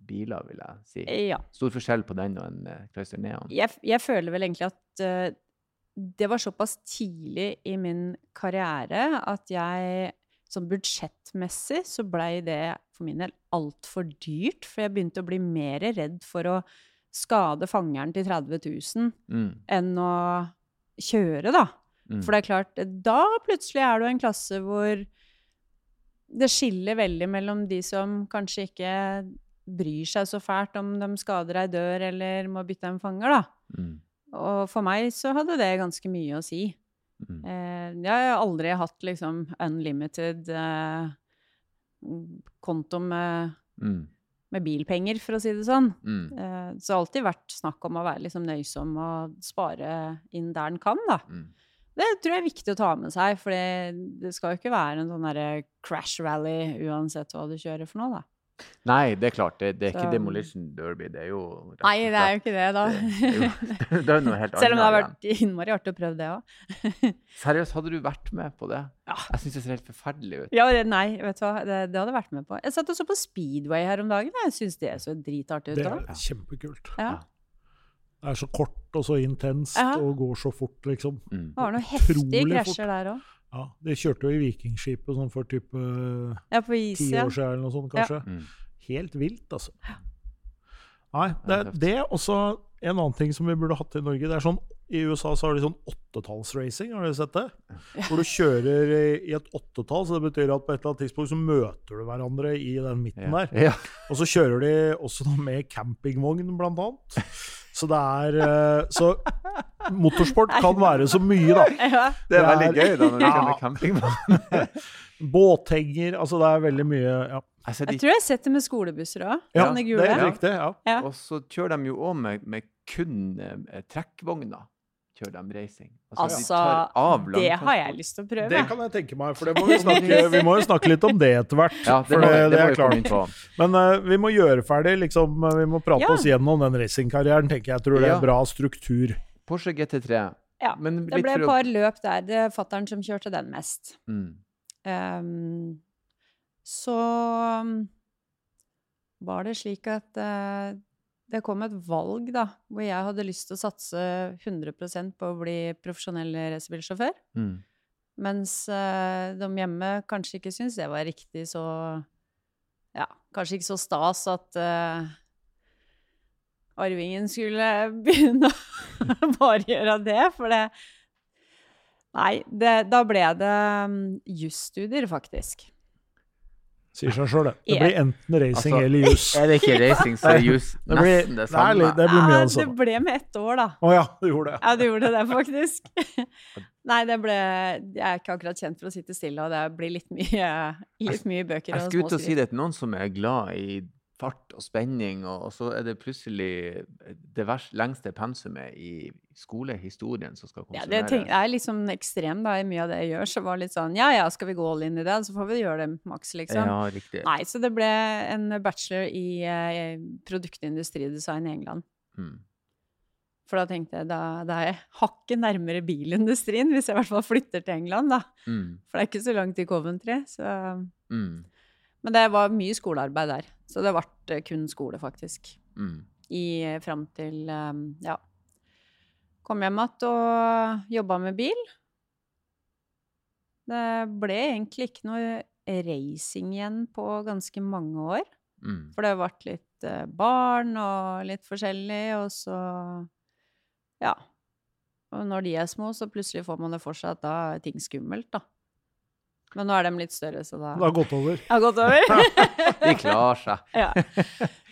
[0.09, 1.05] racingbiler, vil jeg si.
[1.29, 1.39] Ja.
[1.53, 3.49] Stor forskjell på den og en uh, Chrysler Neon.
[3.51, 5.31] jeg, jeg føler vel egentlig at uh,
[5.99, 10.13] det var såpass tidlig i min karriere at jeg
[10.49, 15.37] Sånn budsjettmessig så blei det for min del altfor dyrt, for jeg begynte å bli
[15.39, 16.55] mer redd for å
[17.13, 19.51] skade fangeren til 30 000 Mm.
[19.69, 20.49] enn å
[20.97, 21.67] kjøre, da.
[22.09, 22.23] Mm.
[22.25, 25.05] For det er klart, da plutselig er du en klasse hvor
[26.41, 28.95] det skiller veldig mellom de som kanskje ikke
[29.69, 33.43] bryr seg så fælt om de skader ei dør eller må bytte en fanger, da.
[33.77, 33.95] Mm.
[34.39, 36.67] Og for meg så hadde det ganske mye å si.
[37.25, 37.41] Mm.
[37.45, 41.09] Eh, jeg har aldri hatt liksom unlimited eh,
[42.65, 44.07] konto med, Mm.
[44.51, 45.93] med bilpenger, for å si det sånn.
[46.05, 46.33] Mm.
[46.33, 50.53] Eh, så det har alltid vært snakk om å være liksom nøysom og spare inn
[50.53, 51.19] der en kan, da.
[51.29, 51.49] Mm.
[51.99, 54.71] Det tror jeg er viktig å ta med seg, for det, det skal jo ikke
[54.71, 58.23] være en sånn crash rally uansett hva du kjører for noe, da.
[58.89, 59.59] Nei, det er klart.
[59.61, 61.09] Det, det er ikke Så- Demolition Derby.
[61.13, 61.41] Det er jo
[61.85, 62.85] Nei, det er jo ikke det, da.
[62.89, 65.99] Det det, jo- det er noe helt Selv om det har vært innmari artig å
[66.01, 67.15] prøve det òg.
[67.45, 68.83] Seriøst, hadde du vært med på det?
[69.09, 69.17] Ja.
[69.33, 70.53] Jeg syns det ser helt forferdelig ut.
[70.59, 72.61] Ja, det- nei, vet du hva, det, det hadde jeg vært med på.
[72.65, 74.33] Jeg satt og så på Speedway her om dagen.
[74.45, 76.95] Jeg syns det så dritartig ut Det er kjempekult.
[76.99, 77.17] Ja.
[78.19, 79.93] Det er så kort og så intenst Ja.
[80.01, 81.21] og går så fort, liksom.
[81.31, 81.53] Mm.
[81.55, 83.21] Det var noen heftige krasjer der òg.
[83.53, 85.81] Ja, De kjørte jo i Vikingskipet sånn for type
[86.53, 87.25] Ja, på is, ti ja.
[87.25, 88.21] år siden eller noe sånt, kanskje.
[88.27, 88.43] Mm.
[88.89, 89.73] Helt vilt, altså.
[91.17, 92.35] Nei, det, det er også
[92.85, 94.29] en annen ting som vi burde hatt i Norge.
[94.29, 94.59] Det er sånn,
[94.93, 97.47] I USA så har de sånn åttetallsracing, har dere sett det?
[98.07, 101.03] Hvor du kjører i, i et åttetall, så det betyr at på et eller annet
[101.07, 103.47] tidspunkt så møter du hverandre i den midten Ja.
[103.49, 103.65] der.
[103.71, 103.75] Ja.
[104.13, 107.23] Og så kjører de også med campingvogn, blant annet.
[107.79, 109.13] Så det er eh, Så
[109.95, 111.67] motorsport kan være så mye, da.
[111.95, 112.07] Ja.
[112.29, 113.35] Det er Det veldig gøy da når du Ja.
[113.37, 114.41] kjører campingvogn.
[115.35, 117.41] Båthenger Altså, det er veldig mye ja.
[117.69, 119.41] Altså, de Jeg tror jeg har sett det med skolebusser òg.
[119.55, 120.51] Ja, det er riktig.
[120.55, 120.69] ja.
[120.89, 120.99] Ja.
[121.05, 124.63] Og så kjører de jo òg med, med kun eh, trekkvogner.
[125.19, 125.89] Kjører de racing.
[125.91, 126.59] de Altså,
[126.95, 128.49] tar det har jeg lyst til å prøve.
[128.53, 131.07] Det kan jeg tenke meg, for det må vi snakke Vi må jo snakke litt
[131.09, 131.79] om det etter hvert.
[131.83, 133.41] Ja, det, for må, det, det, det er klart.
[133.59, 135.43] Men uh, vi må gjøre ferdig, liksom.
[135.51, 136.13] eh, Vi må prate Ja.
[136.15, 137.85] oss gjennom den racingkarrieren, tenker jeg.
[137.89, 139.17] Tror det er bra struktur.
[139.49, 140.23] Porsche GT3.
[140.63, 142.23] Ja, Men Det ble et par løp der.
[142.27, 143.97] Det er fattern som kjørte den mest.
[144.11, 144.39] Mm.
[144.87, 145.81] Um,
[146.63, 146.95] så
[149.27, 150.77] var det slik at eh,
[151.29, 154.03] det kom et valg, da, hvor jeg hadde lyst til å satse
[154.41, 157.13] 100% på å bli profesjonell racerbilsjåfør.
[157.37, 157.57] Mm.
[158.25, 161.63] Mens eh, de hjemme kanskje ikke syntes det var riktig så
[162.97, 165.07] Ja, kanskje ikke så stas at uh,
[166.81, 167.69] arvingen skulle
[168.07, 170.65] begynne å bare gjøre det, for det
[172.17, 175.69] Nei, det, da ble det um, jusstudier, faktisk.
[176.99, 177.53] Sier seg sjøl, det.
[177.69, 179.27] Det blir enten racing Altså, eller jus.
[179.39, 181.77] Er det ikke racing, så er jus nesten det det, samme.
[181.79, 183.69] litt, det blir mye Ja, av det det ble med ett år, da.
[183.79, 184.59] Å ja, du gjorde det.
[184.65, 185.93] Ja, det gjorde det, faktisk.
[186.89, 189.95] Nei, det ble Jeg er ikke akkurat kjent for å sitte stille, og det blir
[189.99, 190.51] litt mye,
[191.05, 193.55] litt mye bøker Jeg og skulle ut og si det til noen som er glad
[193.61, 193.79] i
[194.19, 196.85] fart og spenning, og, og så er det plutselig
[197.37, 201.13] det vers, lengste pensumet i skolehistorien som skal Ja, det konsumeres.
[201.13, 203.77] tenk, er liksom ekstrem da, i mye av det jeg gjør, så var det litt
[203.77, 205.89] sånn Ja ja, skal vi gå all in i det, så får vi gjøre det
[206.11, 206.67] maks, liksom.
[206.67, 207.23] Ja, riktig.
[207.29, 207.89] Nei, så det ble
[208.35, 211.87] en bachelor i eh, produktindustridesign i England.
[212.19, 212.37] Mm.
[213.49, 217.09] For da tenkte jeg da, da er jeg hakket nærmere bilindustrien, hvis jeg i hvert
[217.15, 218.19] fall flytter til England, da.
[218.45, 218.75] Mm.
[218.85, 220.19] For det er ikke så langt i Coventry.
[220.29, 220.51] Så.
[221.15, 221.47] Mm.
[222.07, 223.51] Men det var mye skolearbeid der.
[223.69, 225.51] Så det ble kun skole, faktisk.
[225.79, 226.07] Mm.
[226.31, 226.47] I
[226.85, 228.17] fram til eh, ja.
[229.47, 231.61] Kom hjem igjen og jobba med bil.
[233.69, 233.85] Det
[234.21, 238.27] ble egentlig ikke noe racing igjen på ganske mange år.
[238.65, 238.91] Mm.
[238.95, 242.59] For det ble litt eh, barn og litt forskjellig, og så
[244.03, 244.15] Ja.
[245.09, 247.63] Og når de er små, så plutselig får man det for seg at da er
[247.65, 248.43] ting skummelt, da.
[249.57, 251.41] Men nå er de litt større, så da Det har gått over.
[251.49, 252.03] har gått over.
[252.85, 253.59] De klarer seg.
[253.75, 253.93] ja.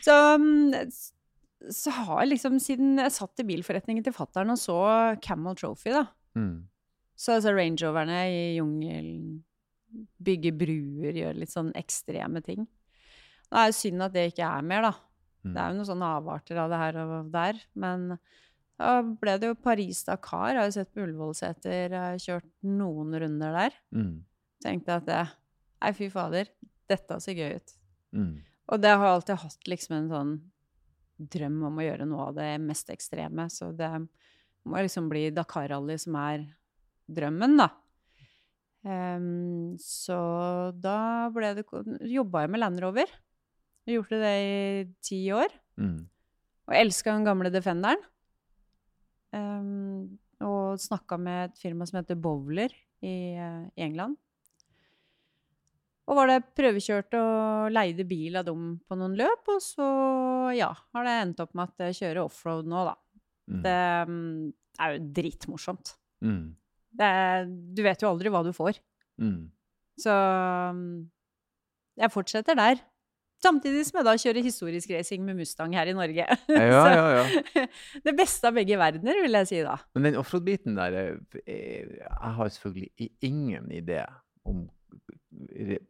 [0.04, 0.90] Så, mm,
[1.72, 4.76] så har jeg liksom, siden jeg satt i bilforretningen til fattern og så
[5.24, 6.04] Camel Trophy, da,
[6.36, 6.66] Mm.
[7.16, 9.38] så altså rangeoverne i jungelen
[10.20, 12.66] bygger bruer, gjør litt sånn ekstreme ting.
[13.48, 14.92] Det er jo synd at det ikke er mer, da.
[15.46, 15.54] Mm.
[15.54, 18.18] Det er jo noen sånne avarter av det her og der, men
[18.76, 20.58] da ble det jo Paris-Dakar.
[20.60, 23.78] Har jo sett på Ullevålseter, kjørt noen runder der.
[23.96, 24.18] Mm.
[24.66, 25.22] Tenkte at det,
[25.84, 26.50] nei fy fader,
[26.90, 27.74] dette ser gøy ut.
[28.16, 28.34] Mm.
[28.66, 30.36] Og det har jeg alltid hatt liksom en sånn
[31.16, 33.90] drøm om å gjøre noe av det mest ekstreme, så det
[34.66, 36.48] må liksom bli Dakar-rally som er
[37.06, 37.70] drømmen, da.
[38.86, 40.18] Um, så
[40.78, 41.64] da ble det
[42.06, 43.10] jobba jeg med Land Rover.
[43.86, 45.54] Jeg gjorde det i ti år.
[45.78, 46.04] Mm.
[46.66, 48.02] Og elska den gamle Defenderen.
[49.34, 54.18] Um, og snakka med et firma som heter Bowler i, eh, i England.
[56.06, 59.86] Og var det prøvekjørt og leide bil av dem på noen løp, og så,
[60.54, 62.94] ja, har det endt opp med at jeg kjører offroad nå, da.
[63.50, 63.62] Mm.
[63.64, 64.44] Det mm,
[64.82, 65.96] er jo dritmorsomt.
[66.22, 66.44] Mm.
[66.96, 67.12] Det
[67.76, 68.78] du vet jo aldri hva du får.
[69.22, 69.48] Mm.
[70.00, 70.12] Så
[70.76, 70.92] mm,
[72.02, 72.78] jeg fortsetter der.
[73.42, 76.24] Samtidig som jeg da kjører historisk racing med Mustang her i Norge.
[76.48, 77.66] Ja, ja, ja.
[78.06, 79.76] Det beste av begge verdener, vil jeg si da.
[79.96, 81.10] Men den offroad-biten der er,
[81.44, 84.00] er, Jeg har selvfølgelig ingen idé
[84.46, 84.64] om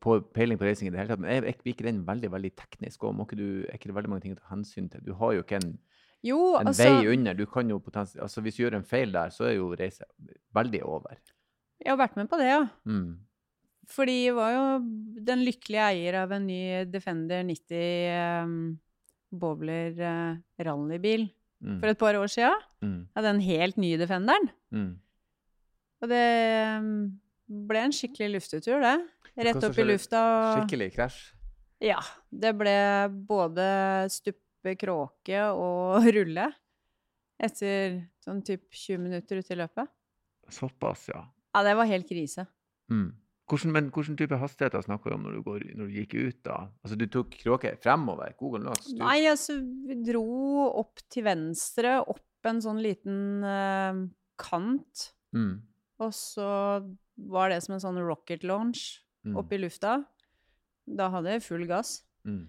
[0.03, 3.05] på, peiling på racing i det hele tatt, men er, ikke den veldig veldig teknisk?
[3.05, 5.05] Og må ikke du, er ikke det veldig mange ting å ta hensyn til?
[5.07, 5.77] Du har jo ikke en,
[6.27, 7.35] Jo, en altså vei under.
[7.39, 10.09] Du kan jo potens- altså Hvis du gjør en feil der, så er jo racet
[10.57, 11.17] veldig over.
[11.85, 12.63] Jeg har vært med på det, ja.
[12.89, 13.19] Mm.
[13.87, 14.65] Fordi jeg var jo
[15.29, 18.79] den lykkelige eier av en ny Defender 90 um,
[19.31, 21.79] Bowler uh, rallybil Mm.
[21.81, 22.51] for et par år sia.
[22.85, 23.07] Mm.
[23.17, 24.51] Ja, den helt nye Defenderen.
[24.77, 24.91] Mm.
[26.05, 26.19] Og det
[26.77, 26.91] um,
[27.49, 28.93] ble en skikkelig luftetur, det.
[29.37, 30.21] Rett opp i lufta.
[30.57, 31.19] Skikkelig krasj.
[31.85, 32.01] Ja.
[32.33, 32.77] Det ble
[33.29, 33.67] både
[34.13, 36.49] stuppe kråke og rulle
[37.37, 39.93] etter sånn typ 20 minutter ute i løpet.
[40.49, 41.21] Såpass, ja.
[41.53, 42.47] Ja, det var helt krise.
[42.93, 43.11] Mm.
[43.47, 46.39] Hvordan, men hvilken type hastigheter snakker vi om når du, går, når du gikk ut?
[46.47, 46.57] da?
[46.83, 48.33] Altså Du tok kråke fremover?
[48.41, 48.65] God
[48.99, 50.25] Nei, altså, vi dro
[50.81, 54.07] opp til venstre, opp en sånn liten uh,
[54.41, 55.59] kant, Mm.
[56.01, 56.47] og så
[57.29, 59.37] var det som en sånn rocket launch Mm.
[59.41, 59.97] opp i lufta.
[60.87, 61.97] Da hadde jeg full gass.
[62.27, 62.45] Mm.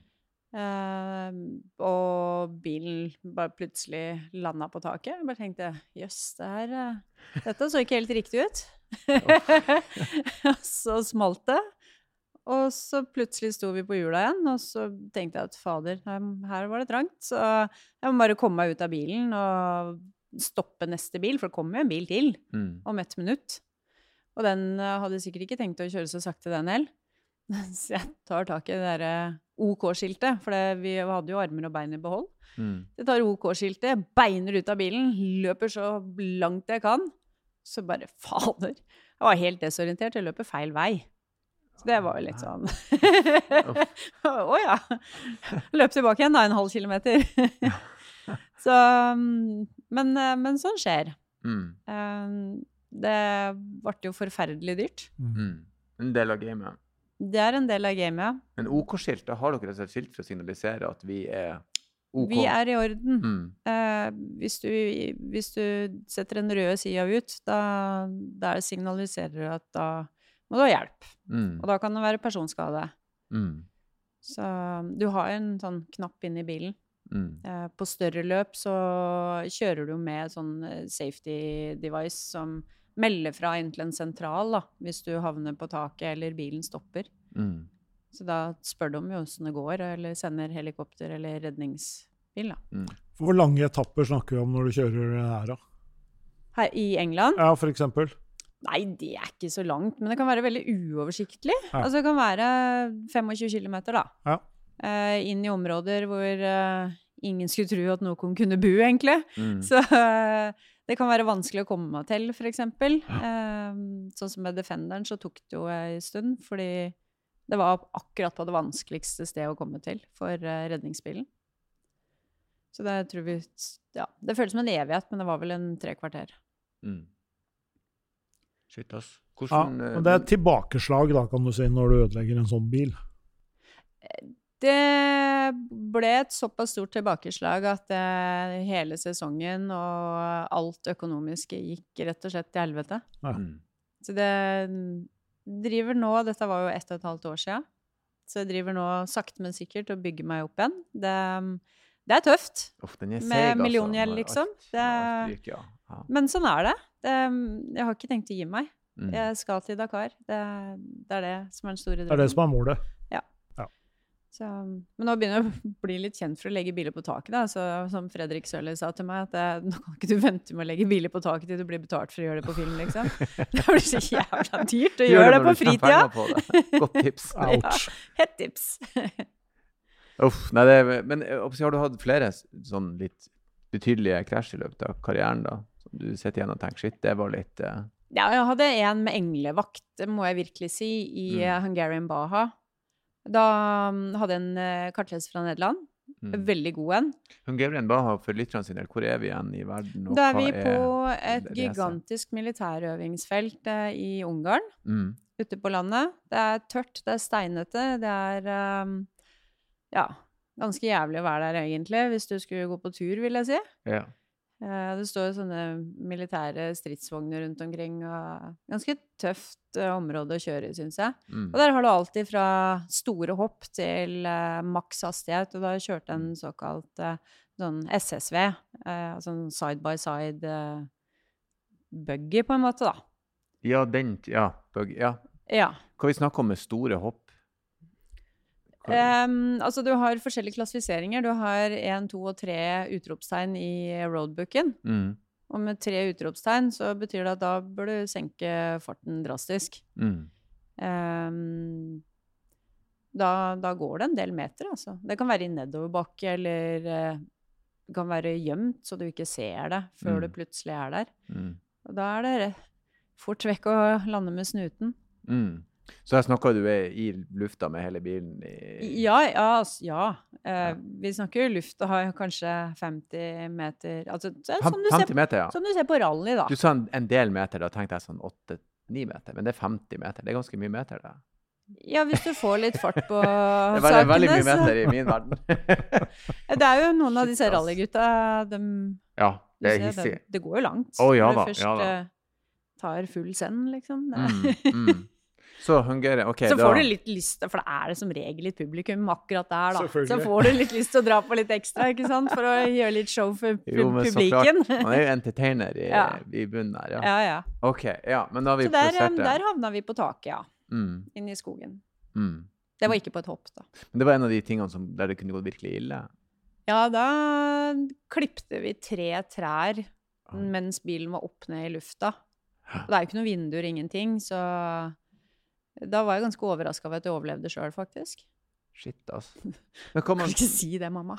[0.58, 1.38] Eh,
[1.84, 5.18] og bilen bare plutselig landa på taket.
[5.18, 8.62] Jeg bare tenkte jøss, det her eh, Dette så ikke helt riktig ut.
[10.63, 11.60] så smalt det.
[12.48, 16.28] Og så plutselig sto vi på hjula igjen, og så tenkte jeg at fader, her,
[16.48, 17.18] her var det trangt.
[17.28, 19.98] Så jeg må bare komme meg ut av bilen og
[20.40, 22.82] stoppe neste bil, for det kommer jo en bil til Mm.
[22.88, 23.60] om ett minutt.
[24.38, 26.93] Og den eh, hadde sikkert ikke tenkt å kjøre så sakte, den heller.
[27.73, 29.12] Så jeg tar tak i det derre
[29.58, 32.28] OK-skiltet, for det, vi hadde jo armer og bein i behold.
[32.58, 32.82] Mm.
[33.00, 35.13] Jeg tar OK-skiltet, beiner ut av bilen,
[35.45, 35.91] løper så
[36.43, 37.06] langt jeg kan.
[37.65, 38.76] Så bare fader.
[38.78, 40.17] Jeg var helt desorientert.
[40.17, 40.91] Jeg løper feil vei.
[41.78, 42.63] Så det var jo litt sånn
[44.26, 44.78] Å ja.
[45.78, 47.21] Løp tilbake igjen, da, en halv kilometer.
[48.63, 48.78] så
[49.17, 51.13] mm, men, eh, men sånn skjer.
[51.45, 51.62] Mm.
[51.86, 52.34] Eh,
[52.89, 53.17] Det
[53.84, 55.08] ble jo forferdelig dyrt.
[55.19, 55.65] Mm.
[56.04, 56.80] En del av gamet.
[57.17, 58.43] Det er en del av gamet.
[58.60, 61.58] Men OK-skiltet, OK har dere et skilt for å signalisere at vi er
[62.17, 62.32] OK?
[62.32, 63.17] Vi er i orden.
[63.21, 63.41] mm.
[63.67, 64.10] Eh,
[64.41, 64.69] hvis, du,
[65.34, 65.63] hvis du
[66.10, 67.60] setter den røde sida ut, da,
[68.08, 69.88] der signaliserer du at da
[70.47, 71.10] må du ha hjelp.
[71.28, 71.58] Mm.
[71.60, 72.86] Og da kan det være personskade.
[73.34, 73.65] Mm.
[74.23, 74.47] Så
[75.00, 76.76] du har en sånn knapp inni bilen.
[77.12, 77.30] Mm.
[77.43, 78.73] Eh, på større løp så
[79.52, 82.60] kjører du med sånn eh, safety device som
[82.98, 87.10] melder fra inn til en sentral da, hvis du havner på taket eller bilen stopper.
[87.38, 87.68] Mm.
[88.14, 92.54] Så da spør de jo åssen det går, eller sender helikopter eller redningsbil.
[92.54, 92.60] da.
[92.74, 92.88] Mm.
[93.22, 95.58] Hvor lange etapper snakker vi om når du kjører her, da?
[96.58, 98.10] Her i England Ja, for eksempel.
[98.66, 101.54] Nei, det er ikke så langt, men det kan være veldig uoversiktlig.
[101.70, 101.84] Ja.
[101.84, 102.48] Altså, det kan være
[103.14, 104.08] 25 km, da.
[104.26, 104.40] Ja.
[104.78, 109.20] Uh, inn i områder hvor uh, ingen skulle tro at noen kunne bo, egentlig.
[109.38, 109.62] Mm.
[109.66, 112.62] Så eh, det kan være vanskelig å komme til, f.eks.
[112.63, 113.80] Eh,
[114.15, 116.69] sånn som med Defenderen så tok det jo ei stund, fordi
[117.47, 121.28] det var akkurat på det vanskeligste stedet å komme til for eh, redningsbilen.
[122.76, 123.38] Så det tror vi
[123.97, 126.32] Ja, det føles som en evighet, men det var vel en tre kvarter.
[126.86, 127.08] Mm.
[128.71, 129.15] Shit, ass.
[129.38, 132.50] Hvordan ja, men det er et tilbakeslag, da, kan du si, når du ødelegger en
[132.50, 132.93] sånn bil.
[134.63, 135.54] Det
[135.93, 142.34] ble et såpass stort tilbakeslag at eh, hele sesongen og alt økonomiske gikk rett og
[142.34, 143.02] slett til helvete.
[143.24, 143.48] mm.
[144.08, 144.30] Så det
[145.48, 147.58] driver nå Dette var jo ett og et halvt år sia.
[148.28, 150.76] Så jeg driver nå sakte, men sikkert og bygger meg opp igjen.
[150.91, 151.15] Det,
[152.08, 152.63] det er tøft.
[152.84, 154.52] Uff, er seg, Med altså, milliongjeld, liksom.
[154.74, 154.88] Det-
[155.32, 155.62] ryker, ja.
[155.88, 156.02] Ja.
[156.12, 156.74] Men sånn er det.
[157.06, 157.15] det.
[157.78, 158.67] Jeg har ikke tenkt å gi meg.
[159.00, 159.13] Mm.
[159.13, 160.12] Jeg skal til Dakar.
[160.28, 160.39] Det,
[161.08, 162.10] det er det som er den store drømmen.
[162.12, 162.88] Det er det som er målet.
[164.38, 167.32] Så, men nå begynner jeg å bli litt kjent for å legge biler på taket.
[167.34, 167.39] Da.
[167.50, 170.65] Så, som Fredrik Søller sa til meg, at det, nå kan ikke du vente med
[170.65, 172.76] å legge biler på taket til du blir betalt for å gjøre det på film,
[172.78, 173.10] liksom.
[173.56, 176.04] Det blir så jævla dyrt å Gjør gjøre det på fritida.
[176.13, 176.62] på det.
[176.84, 177.26] Godt tips.
[177.47, 177.88] Ouch.
[178.21, 178.67] Hett tips.
[180.28, 183.28] Uff, nei, det, er- men eh, har du hatt flere sånn litt
[183.73, 185.58] betydelige krasj i løpet av karrieren, da?
[185.84, 187.84] Som du sitter igjen og tenker shit, det var litt uh...
[188.15, 191.43] Ja, jeg hadde en med englevakt, må jeg virkelig si, i Mm.
[191.43, 192.45] eh, Hungarian Baha.
[193.34, 193.46] Da
[193.94, 195.86] mm, hadde jeg en uh, kartleser fra Nederland.
[196.24, 196.36] mm.
[196.48, 197.10] Veldig god en.
[197.50, 200.08] Hungarian Baha, for lytterne sine, hvor er vi igjen i verden?
[200.08, 200.76] og Da er vi på
[201.16, 204.63] et er gigantisk militærøvingsfelt eh, i Ungarn.
[204.86, 205.16] Mm.
[205.38, 206.16] ute på landet.
[206.32, 208.96] Det er tørt, det er steinete, det er um,
[209.94, 210.08] ja,
[210.58, 213.60] ganske jævlig å være der egentlig, hvis du skulle gå på tur, vil jeg si.
[213.86, 214.08] Ja.
[214.58, 215.63] Eh, det står sånne
[216.10, 221.13] militære stridsvogner rundt omkring, og ganske tøft eh, område å kjøre i, syns jeg.
[221.30, 221.52] Mm.
[221.52, 222.46] Og der har du alltid fra
[222.89, 227.20] store hopp til uh, maks hastighet, og da har jeg en såkalt uh,
[227.62, 228.39] sånn SSV,
[228.82, 230.58] uh, altså en side by side
[231.93, 233.06] buggy, på en måte, da.
[233.62, 234.50] ja, den Ja.
[234.74, 234.98] buggy.
[234.98, 235.17] ja.
[235.54, 235.70] Ja.
[235.98, 237.27] Hva vi snakker om med store hopp?
[238.93, 241.21] Em, altså, du har forskjellige klassifiseringer.
[241.26, 244.76] Du har én, to og tre utropstegn i roadbooken.
[244.84, 245.15] mm.
[245.50, 248.50] Og med tre utropstegn så betyr det at da bør du senke
[248.84, 249.78] farten drastisk.
[249.95, 250.26] Mm.
[250.84, 252.02] Um,
[253.17, 254.97] da, da går det en del meter, altså.
[255.08, 257.21] Det kan være i nedoverbakke, eller eh,
[257.88, 260.21] det kan være gjemt, så du ikke ser det før Mm.
[260.21, 261.06] du plutselig er der.
[261.32, 261.54] Mm.
[261.88, 262.50] Og da er det
[263.17, 263.78] fort vekk å
[264.12, 264.93] lande med snuten.
[265.28, 265.63] Mm.
[266.04, 269.63] Så her snakker du i lufta med hele bilen i Ja, ja.
[269.84, 270.08] ja.
[270.43, 270.73] Eh,
[271.04, 275.47] Vi snakker jo lufta har kanskje 50 meter altså, som, du 50 ser, meter, ja.
[275.52, 276.47] som du ser på rally, da.
[276.50, 279.36] Du sa en, en del meter, da tenkte jeg sånn 8-9 meter.
[279.36, 280.23] Men det er 50 meter.
[280.23, 281.15] Det er ganske mye meter, det.
[281.84, 283.82] Ja, hvis du får litt fart på sakene.
[283.84, 285.36] Det er veldig, mye meter i min verden.
[286.62, 288.06] Det er jo noen av disse rallygutta,
[288.47, 288.62] de,
[289.19, 290.13] ja, det er ser, hissig.
[290.15, 290.93] det, det går jo langt.
[291.02, 291.91] Å, ja når du først ja da.
[292.80, 294.08] tar full send, liksom.
[294.13, 295.06] Mm, mm.
[295.60, 298.12] Så Hungarian OK, Så da får du litt lyst til, for det er det som
[298.13, 299.88] regel litt publikum akkurat der, da.
[300.06, 302.30] Så får du litt lyst til å dra på litt ekstra, ikke sant?
[302.32, 304.62] For å gjøre litt show for pu- Jo, men så klart.
[304.70, 306.04] Man er jo entertainer i, Ja.
[306.32, 307.02] i bunnen der, ja.
[307.02, 307.39] Ja, ja.
[307.65, 308.28] OK, ja.
[308.32, 309.26] Men da har vi Så der, plassert em, det.
[309.26, 310.43] der havna vi på taket, ja.
[310.72, 311.80] Mm, Inne i skogen.
[312.15, 312.38] mm.
[312.80, 313.63] Det var ikke på et hopp, da.
[313.91, 316.04] Men det var en av de tingene som, der det kunne gått virkelig ille.
[316.70, 317.74] Ja, da
[318.13, 319.84] klipte vi tre trær
[320.30, 320.36] Ah.
[320.36, 322.10] mens bilen var opp ned i lufta.
[322.67, 324.36] Og det er jo ikke noe vinduer, ingenting, så
[325.86, 328.24] da var jeg ganske overraska over at jeg overlevde sjøl, faktisk.
[328.78, 329.40] Shit, altså.
[329.96, 331.16] Men kan man Kan ikke si det, mamma.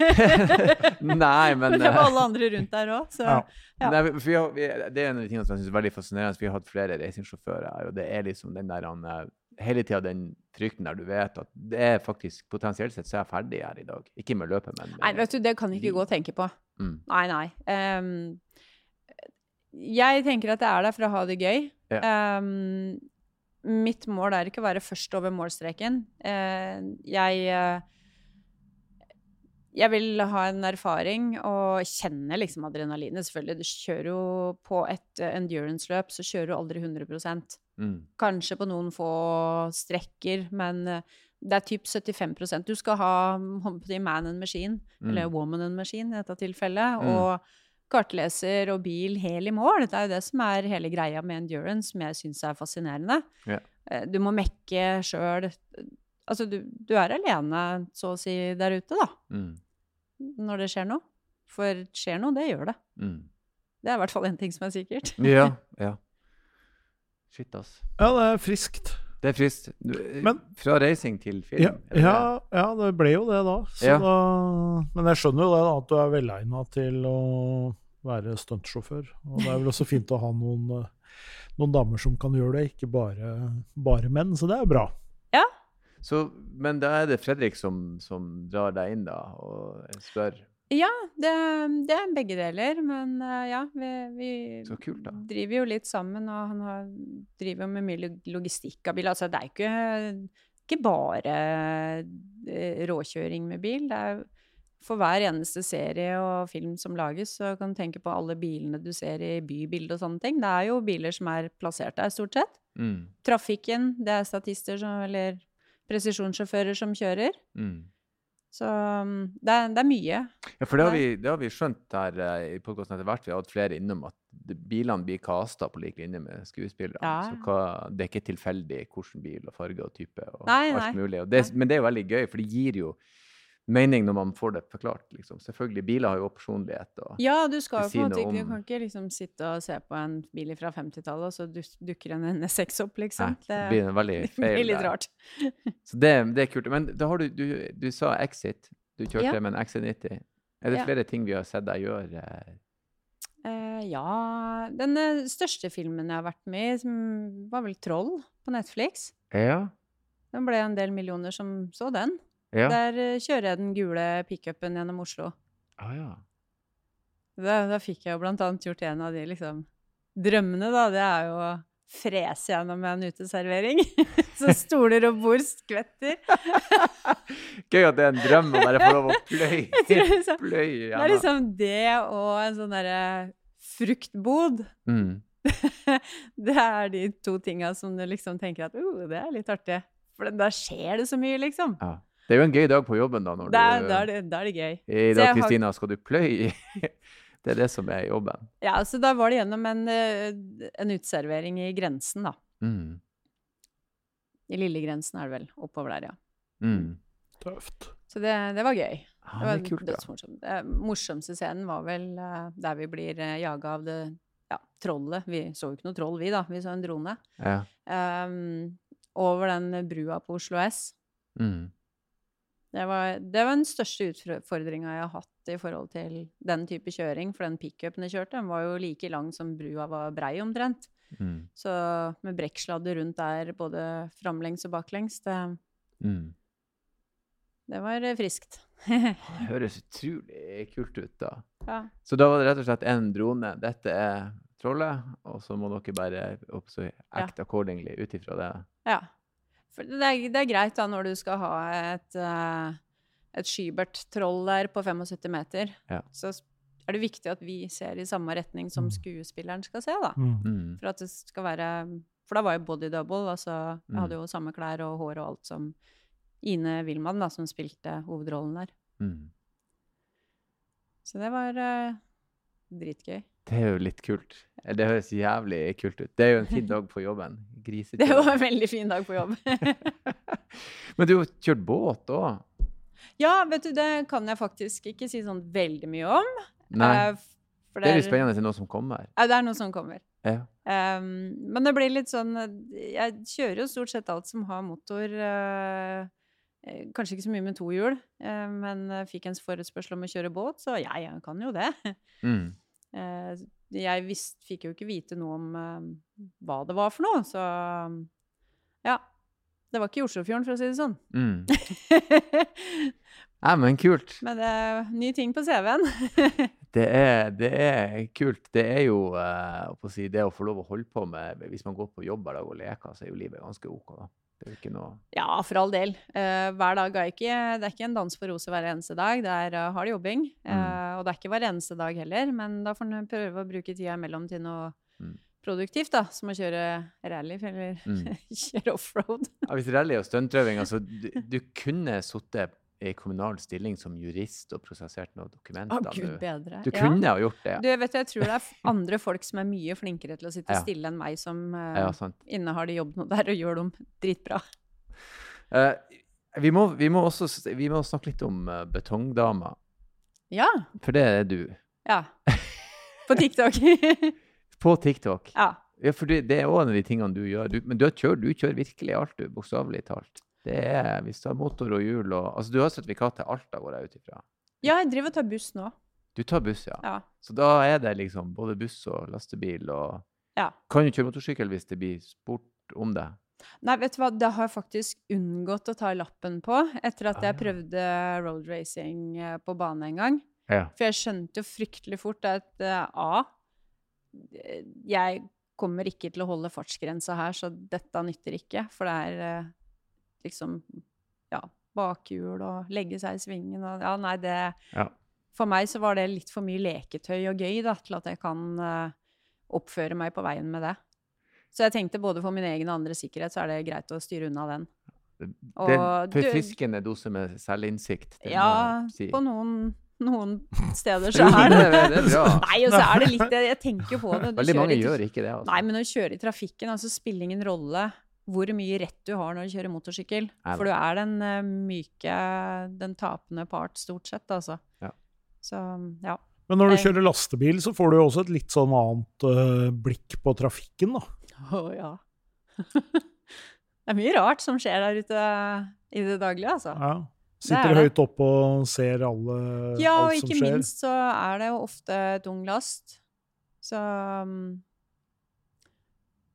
[1.00, 3.40] Nei, men Det var eh, alle andre rundt der òg, så Ja.
[3.76, 3.90] Ja.
[3.92, 6.40] Nei, har, det er en av de tingene som jeg synes er veldig fascinerende.
[6.40, 9.26] Vi har hatt flere racingsjåfører og det er liksom den der han, eh,
[9.66, 13.20] hele tida den frykten der du vet at det er faktisk potensielt sett så er
[13.24, 14.08] jeg ferdig her i dag.
[14.16, 16.48] Ikke med løpet, men med, Nei, vet du, det kan ikke gå å tenke på.
[16.80, 17.46] mm, Nei, nei.
[18.00, 18.40] Um,
[19.76, 21.66] jeg tenker at det er der for å ha det gøy.
[22.00, 22.96] Ehm,
[23.66, 26.00] mitt mål er ikke å være først over målstreken.
[26.24, 27.92] Eh, jeg eh,
[29.76, 33.26] jeg vil ha en erfaring og kjenne liksom adrenalinet.
[33.28, 34.22] Selvfølgelig, du kjører jo
[34.64, 37.04] på et eh, endurance-løp, så kjører du aldri 100
[37.76, 39.10] mm, Kanskje på noen få
[39.76, 45.60] strekker, men det er typ 75% Du skal ha man and machine, mm, eller woman
[45.60, 47.12] and machine i dette tilfellet, Mm.
[47.12, 47.40] og
[47.92, 49.84] kartleser og bil hel i mål.
[49.86, 53.20] Det er jo det som er hele greia med endurance, som jeg syns er fascinerende.
[53.46, 53.60] Ja.
[53.90, 55.50] Eh, Du må mekke sjøl.
[56.26, 59.52] Altså, du, du er alene, så å si, der ute, da, mm,
[60.42, 61.04] når det skjer noe.
[61.46, 62.76] For skjer noe, det gjør det.
[62.98, 63.16] mm.
[63.86, 65.12] Det er i hvert fall en ting som er sikkert.
[65.22, 65.44] Ja,
[65.78, 65.92] ja.
[67.30, 67.76] Shit, ass.
[68.00, 68.96] Ja, det er friskt.
[69.22, 69.70] Det er frist.
[69.82, 71.62] Du, Men- Fra racing til film?
[71.62, 73.56] Ja, ja, ja, det ble jo det, da.
[73.74, 73.98] Så Ja.
[73.98, 74.16] da
[74.94, 79.06] men jeg skjønner jo det, da, at du er velegna til å være stuntsjåfør.
[79.32, 80.88] Og det er vel også fint å ha noen, eh,
[81.58, 83.32] noen damer som kan gjøre det, ikke bare,
[83.76, 84.36] bare menn.
[84.36, 84.90] Så det er bra.
[85.34, 85.42] Ja.
[86.02, 90.34] Så, men da er det Fredrik som, som drar deg inn, da, og spør
[90.74, 91.32] Ja, det,
[91.86, 94.30] det er begge deler, men eh, ja, vi, vi
[94.82, 96.88] kult, driver jo litt sammen, og han har,
[97.38, 99.10] driver jo med mye logistikk av bil.
[99.12, 99.70] Altså, det er ikke,
[100.66, 101.36] ikke bare
[102.50, 103.86] eh, råkjøring med bil.
[103.92, 104.24] Det er
[104.86, 108.82] for hver eneste serie og film som lages, så kan du tenke på alle bilene
[108.82, 110.42] du ser i bybildet og sånne ting.
[110.42, 112.58] Det er jo biler som er plassert der, stort sett.
[112.78, 115.38] mm, Trafikken, det er statister som, eller
[115.90, 117.38] presisjonssjåfører som kjører.
[117.54, 117.76] mm.
[118.56, 120.20] Så um, det, er, det er mye.
[120.56, 123.26] Ja, for det har, vi, det har vi skjønt her eh, i podkasten etter hvert.
[123.26, 124.16] Vi har hatt flere innom at
[124.46, 127.00] bilene blir kasta på lik linje med skuespillere.
[127.02, 127.28] Ja.
[127.28, 127.58] Så hva,
[127.92, 130.92] det er ikke tilfeldig hvilken bil og farge og type og Nei, alt nei.
[131.02, 131.22] mulig.
[131.28, 132.92] Det, men det er jo veldig gøy, for det gir jo
[133.68, 135.04] mening når man får det forklart.
[135.12, 135.38] Liksom.
[135.42, 136.90] Selvfølgelig, biler har jo personlighet.
[137.02, 139.62] Og, Ja, du skal jo på en måte ikke Du kan ikke liksom sitte og
[139.64, 141.46] se på en bil fra 50-tallet, og så
[141.86, 143.36] dukker en NS6 opp, Nei, liksom.
[143.48, 144.54] det blir en veldig det feil.
[144.60, 145.08] blir litt rart.
[145.84, 146.70] Så det, det er kult.
[146.70, 148.70] Men da har du, du, du sa Exit.
[148.96, 149.40] Du kjørte Ja.
[149.40, 150.20] med en XC90.
[150.62, 150.84] Er det Ja.
[150.86, 152.22] flere ting vi har sett deg gjøre?
[153.46, 156.94] Eh, ja Den eh, største filmen jeg har vært med i, som
[157.50, 159.12] var vel 'Troll' på Netflix.
[159.34, 159.68] Ja.
[160.32, 162.18] Den ble en del millioner som så den.
[162.56, 162.68] Ja.
[162.72, 165.30] Der eh, kjører jeg den gule pickupen gjennom Oslo.
[165.76, 166.10] Ah, ja.
[167.36, 169.64] Da, da fikk jeg jo blant annet gjort en av de liksom
[170.16, 170.84] drømmene, da.
[170.92, 171.50] Det er jo å
[171.96, 173.82] frese gjennom en uteservering.
[174.40, 176.16] Så stoler og bord skvetter.
[177.72, 180.96] Gøy at det er en drøm å bare få lov å pløye liksom, pløy gjennom.
[180.96, 183.04] det er liksom det og en sånn derre
[183.76, 184.64] fruktbod.
[184.88, 185.20] Mm.
[186.48, 189.78] Det er de to tinga som du liksom tenker at uh, det er litt artig.
[190.16, 191.76] For da skjer det så mye, liksom.
[191.78, 191.98] Ja.
[192.26, 193.34] Det er jo en gøy dag på jobben, da.
[193.38, 194.76] Når Da er, du, da er, det, da er det gøy.
[194.90, 196.52] I dag, Kristina, har- skal du pløye?
[197.46, 198.48] Det er det som er jobben.
[198.64, 200.32] Ja, så da var det gjennom en, eh,
[200.82, 202.32] en uteservering i Grensen, da.
[202.58, 202.96] Mm.
[204.50, 205.44] I Lillegrensen er det vel.
[205.62, 206.14] Oppover der, ja.
[206.66, 206.96] Mm.
[207.42, 207.92] Tøft.
[208.10, 208.96] Så det, det var gøy.
[208.98, 210.40] Ja, Det det var er kult, dødsmorsomt.
[210.42, 213.96] Det morsomste scenen var vel eh, der vi blir uh, jaga av det
[214.50, 215.26] ja, trollet.
[215.30, 216.42] Vi så jo ikke noe troll, vi, da.
[216.50, 217.14] Vi så en drone.
[217.38, 217.60] Ja.
[218.26, 218.76] Um,
[219.22, 220.88] over den brua på Oslo S.
[221.38, 221.70] Mm.
[222.74, 226.92] Det var, det var den største utfordringa jeg har hatt i forhold til den type
[226.92, 227.30] kjøring.
[227.36, 230.88] For den pickupen jeg kjørte, den var jo like lang som brua var brei omtrent.
[231.20, 231.46] Mm.
[231.54, 231.70] Så
[232.26, 233.84] med brekksladder rundt der både
[234.18, 235.38] framlengs og baklengs, det,
[236.04, 236.34] Mm.
[237.70, 238.60] det var friskt.
[238.86, 239.14] Det
[239.48, 241.30] høres utrolig kult ut, da.
[241.66, 241.78] ja.
[242.04, 243.54] Så da var det rett og slett en drone.
[243.62, 244.26] Dette er
[244.60, 247.26] trollet, og så må dere bare også ja.
[247.38, 248.50] accordingly ut ifra det.
[248.86, 249.00] Ja.
[249.76, 251.54] For det er, det er greit da når du skal ha
[251.94, 252.72] et, uh,
[253.36, 255.72] et Skybert-troll der på 75 meter.
[255.92, 256.00] Ja.
[256.16, 256.30] Så
[256.88, 258.94] er det viktig at vi ser i samme retning som Mm.
[258.96, 260.14] skuespilleren skal se, da.
[260.16, 260.36] Mm.
[260.46, 260.78] Mm.
[260.80, 261.68] For at det skal være
[262.26, 263.28] For da var jo body double.
[263.30, 263.98] Altså, jeg Mm.
[264.00, 265.74] hadde jo samme klær og hår og alt som
[266.42, 268.72] Ine Wilman, da, som spilte hovedrollen der.
[269.00, 269.30] Mm.
[271.06, 271.94] Så det var uh,
[272.72, 273.22] dritgøy.
[273.46, 274.34] Det er jo litt kult.
[274.64, 276.10] Det høres jævlig kult ut.
[276.18, 277.36] Det er jo en fin dag på jobben.
[277.66, 278.00] Grisetid.
[278.02, 279.36] Det var en veldig fin dag på jobb.
[280.96, 282.42] Men du har kjørt båt òg?
[283.20, 286.42] ja, vet du, det kan jeg faktisk ikke si sånn veldig mye om.
[286.76, 286.92] Nei.
[286.96, 287.24] eh,
[287.72, 289.08] for Det er litt spennende til noe som kommer.
[289.14, 290.02] Ja, det er noe som kommer.
[290.26, 290.42] Ja.
[290.66, 292.32] Um, men det blir litt sånn
[292.74, 296.08] Jeg kjører jo stort sett alt som har motor, uh,
[296.96, 300.58] Kanskje ikke så mye med to hjul, men fikk en forespørsel om å kjøre båt,
[300.64, 301.68] så ja, jeg kan jo det.
[302.26, 302.56] Mm.
[303.74, 307.22] Eh, jeg visst, fikk jo ikke vite noe om uh, hva det var for noe,
[307.26, 307.42] så
[308.86, 308.98] ja.
[309.66, 310.94] Det var ikke i Oslofjorden, for å si det sånn.
[311.12, 311.42] Mm.
[313.46, 314.14] Nei, men kult.
[314.24, 315.84] Men det er ny ting på CV-en.
[316.76, 318.50] Det er, det er kult.
[318.52, 321.64] Det er jo uh, å si, det å få lov å holde på med Hvis
[321.64, 323.94] man går på jobb hver dag og leker, så er jo livet ganske OK.
[323.96, 324.08] da.
[324.36, 325.94] Det er ikke noe Ja, for all del.
[326.12, 329.22] Uh, hver dag er ikke Det er ikke en dans på roser hver eneste dag.
[329.24, 330.26] Det er uh, hard jobbing.
[330.44, 330.50] Mm.
[330.52, 333.48] Uh, og det er ikke hver eneste dag heller, men da får en prøve å
[333.48, 335.12] bruke tida imellom til noe Mm.
[335.44, 336.04] produktivt, da.
[336.10, 336.60] Som å kjøre
[337.04, 338.16] rally eller Mm.
[338.32, 339.26] kjøre offroad.
[339.44, 344.52] ja, Hvis rally og stuntøving altså, du, du kunne sittet i kommunal stilling som jurist
[344.52, 345.86] og prosessert noen dokumenter.
[345.94, 346.58] gud du, bedre.
[346.64, 347.54] du kunne ha gjort det.
[347.64, 350.32] Du, vet du, jeg tror det er andre folk som er mye flinkere til å
[350.34, 350.60] sitte Ja.
[350.60, 353.72] stille enn meg, som uh, Ja, innehar de jobbene der og gjør dem
[354.04, 354.42] dritbra.
[355.54, 355.72] Uh,
[356.42, 359.54] vi, må, vi, må også, vi må snakke litt om uh, betongdama,
[360.34, 360.48] Ja.
[360.82, 361.40] for det er du.
[361.88, 362.02] Ja.
[363.08, 363.54] På TikTok.
[364.60, 365.32] På TikTok.
[365.34, 365.54] ja.
[365.84, 367.50] Ja, for det, det er òg en av de tingene du gjør.
[367.52, 370.22] Du, men du, kjører, du kjører virkelig alt, du, bokstavelig talt.
[370.46, 373.58] Det er, Hvis du har motor og hjul og Altså, du har sertifikat til Alta,
[373.62, 374.22] går jeg ut ifra.
[374.62, 375.70] ja, jeg driver og tar buss nå.
[376.16, 376.76] Du tar buss, ja.
[376.82, 376.96] Ja.
[377.20, 380.02] Så da er det liksom både buss og lastebil og
[380.36, 380.50] Ja.
[380.72, 383.06] Kan du kjøre motorsykkel hvis det blir spurt om det?
[383.62, 387.20] Nei, vet du hva, det har jeg faktisk unngått å ta lappen på etter at
[387.20, 387.82] Ah, jeg prøvde
[388.24, 390.16] road racing eh, på bane en gang.
[390.48, 390.66] Ja.
[390.78, 393.24] For jeg skjønte jo fryktelig fort at uh, A
[394.88, 395.22] Jeg
[395.56, 398.66] kommer ikke til å holde fartsgrensa her, så dette nytter ikke.
[398.72, 399.48] For det er eh,
[400.24, 400.60] liksom
[401.32, 401.40] Ja,
[401.76, 404.36] bakhjul og legge seg i svingen og Ja, nei, det
[404.72, 404.88] Ja.
[405.36, 408.16] For meg så var det litt for mye leketøy og gøy da, til at jeg
[408.22, 408.88] kan uh,
[409.52, 410.70] oppføre meg på veien med det.
[411.52, 413.98] Så jeg tenkte både for min egen og andres sikkerhet så er det greit å
[414.00, 414.64] styre unna den.
[415.20, 418.16] Det er forfriskende dose med selvinnsikt.
[418.28, 419.10] Ja, si.
[419.12, 420.34] på noen, noen
[420.76, 422.32] steder så er det det, er.
[422.48, 424.32] Nei, og så er det litt Jeg tenker jo på det.
[424.32, 425.34] Du Veldig mange i- gjør ikke det.
[425.36, 425.50] altså.
[425.52, 427.90] Nei, men å kjøre i trafikken, altså spiller ingen rolle
[428.26, 430.24] hvor mye rett du har når du kjører motorsykkel.
[430.44, 432.16] Nei, For du er den eh, myke,
[432.80, 434.58] den tapende part, stort sett, altså.
[434.82, 434.90] Ja.
[435.46, 435.60] Så
[436.02, 436.16] ja.
[436.50, 436.82] Men når du Eh.
[436.84, 440.94] kjører lastebil, så får du jo også et litt sånn annet uh, blikk på trafikken,
[440.98, 441.02] da.
[441.54, 441.92] Å ja.
[442.74, 445.24] det er mye rart som skjer der ute
[445.96, 446.74] i det daglige, altså.
[446.78, 446.94] Ja.
[447.46, 447.82] Sitter er det.
[447.90, 449.34] høyt oppe og ser alle,
[449.78, 452.96] Ja, og alt som ikke minst så er det jo ofte tung last.
[453.62, 453.76] Så
[454.22, 454.62] um,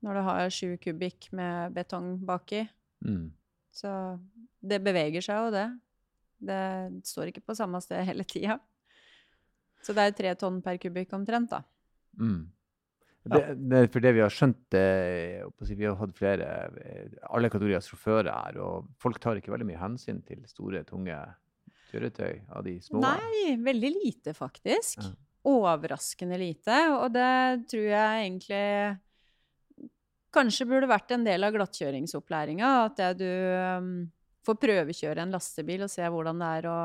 [0.02, 2.68] når du har sju kubikk med betong baki,
[3.02, 3.32] Mm.
[3.74, 3.92] så
[4.62, 5.68] det beveger seg jo, det.
[6.42, 8.60] Det står ikke på samme sted hele tida.
[9.82, 11.64] Så det er tre tonn per kubikk omtrent, da.
[12.20, 12.44] Mm.
[13.24, 16.46] Det, det, for det vi har skjønt, vi har hatt flere,
[17.30, 21.18] alle kategorier sjåfører her, og folk tar ikke veldig mye hensyn til store, tunge
[21.92, 23.02] kjøretøy av de små.
[23.04, 25.02] Nei, veldig lite, faktisk.
[25.02, 25.12] Ja.
[25.52, 26.78] Overraskende lite.
[26.98, 27.30] Og det
[27.70, 28.66] tror jeg egentlig
[30.34, 32.72] kanskje burde vært en del av glattkjøringsopplæringa.
[32.88, 33.30] At det du
[33.82, 33.94] um,
[34.48, 36.78] får prøvekjøre en lastebil og se hvordan det er å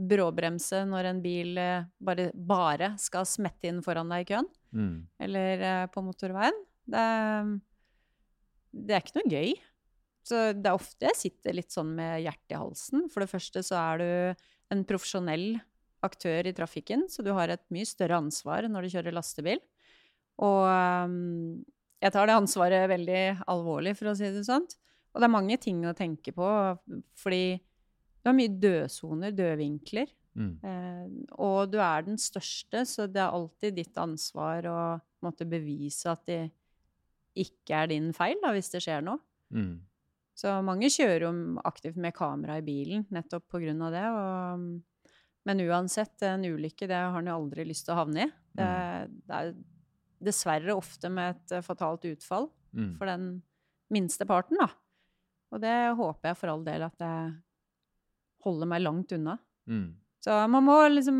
[0.00, 5.00] bråbremse når en bil eh, bare, bare skal smette inn foran deg i køen, Mm.
[5.18, 6.54] eller uh, på motorveien.
[6.86, 7.02] Det,
[8.70, 9.50] det er ikke noe gøy.
[10.30, 13.08] Så det er ofte jeg sitter litt sånn med hjertet i halsen.
[13.10, 15.58] For det første så er du en profesjonell
[16.06, 19.58] aktør i trafikken, så du har et mye større ansvar når du kjører lastebil.
[20.40, 21.64] Og um,
[22.00, 24.66] jeg tar det ansvaret veldig alvorlig, for å si det sånn.
[25.10, 26.48] Og det er mange ting å tenke på,
[27.18, 27.58] fordi
[28.20, 30.12] du har mye dødsoner, dødvinkler.
[30.38, 30.52] Mm.
[30.62, 31.04] Eh,
[31.42, 34.80] og du er den største, så det er alltid ditt ansvar å
[35.24, 36.42] måtte bevise at det
[37.40, 39.20] ikke er din feil da, hvis det skjer noe.
[39.54, 39.80] Mm.
[40.40, 41.32] Så mange kjører jo
[41.68, 44.06] aktivt med kamera i bilen nettopp på grunn av det.
[44.14, 45.10] Og,
[45.48, 48.30] men uansett, en ulykke det har en jo aldri lyst til å havne i.
[48.56, 48.70] Det,
[49.28, 49.52] det er
[50.22, 52.92] dessverre ofte med et eh, fatalt utfall Mm.
[53.00, 53.42] for den
[53.90, 54.68] minste parten, da.
[55.50, 57.32] Og det håper jeg for all del at jeg
[58.44, 59.34] holder meg langt unna.
[59.66, 59.88] Mm.
[60.22, 61.16] Så man må liksom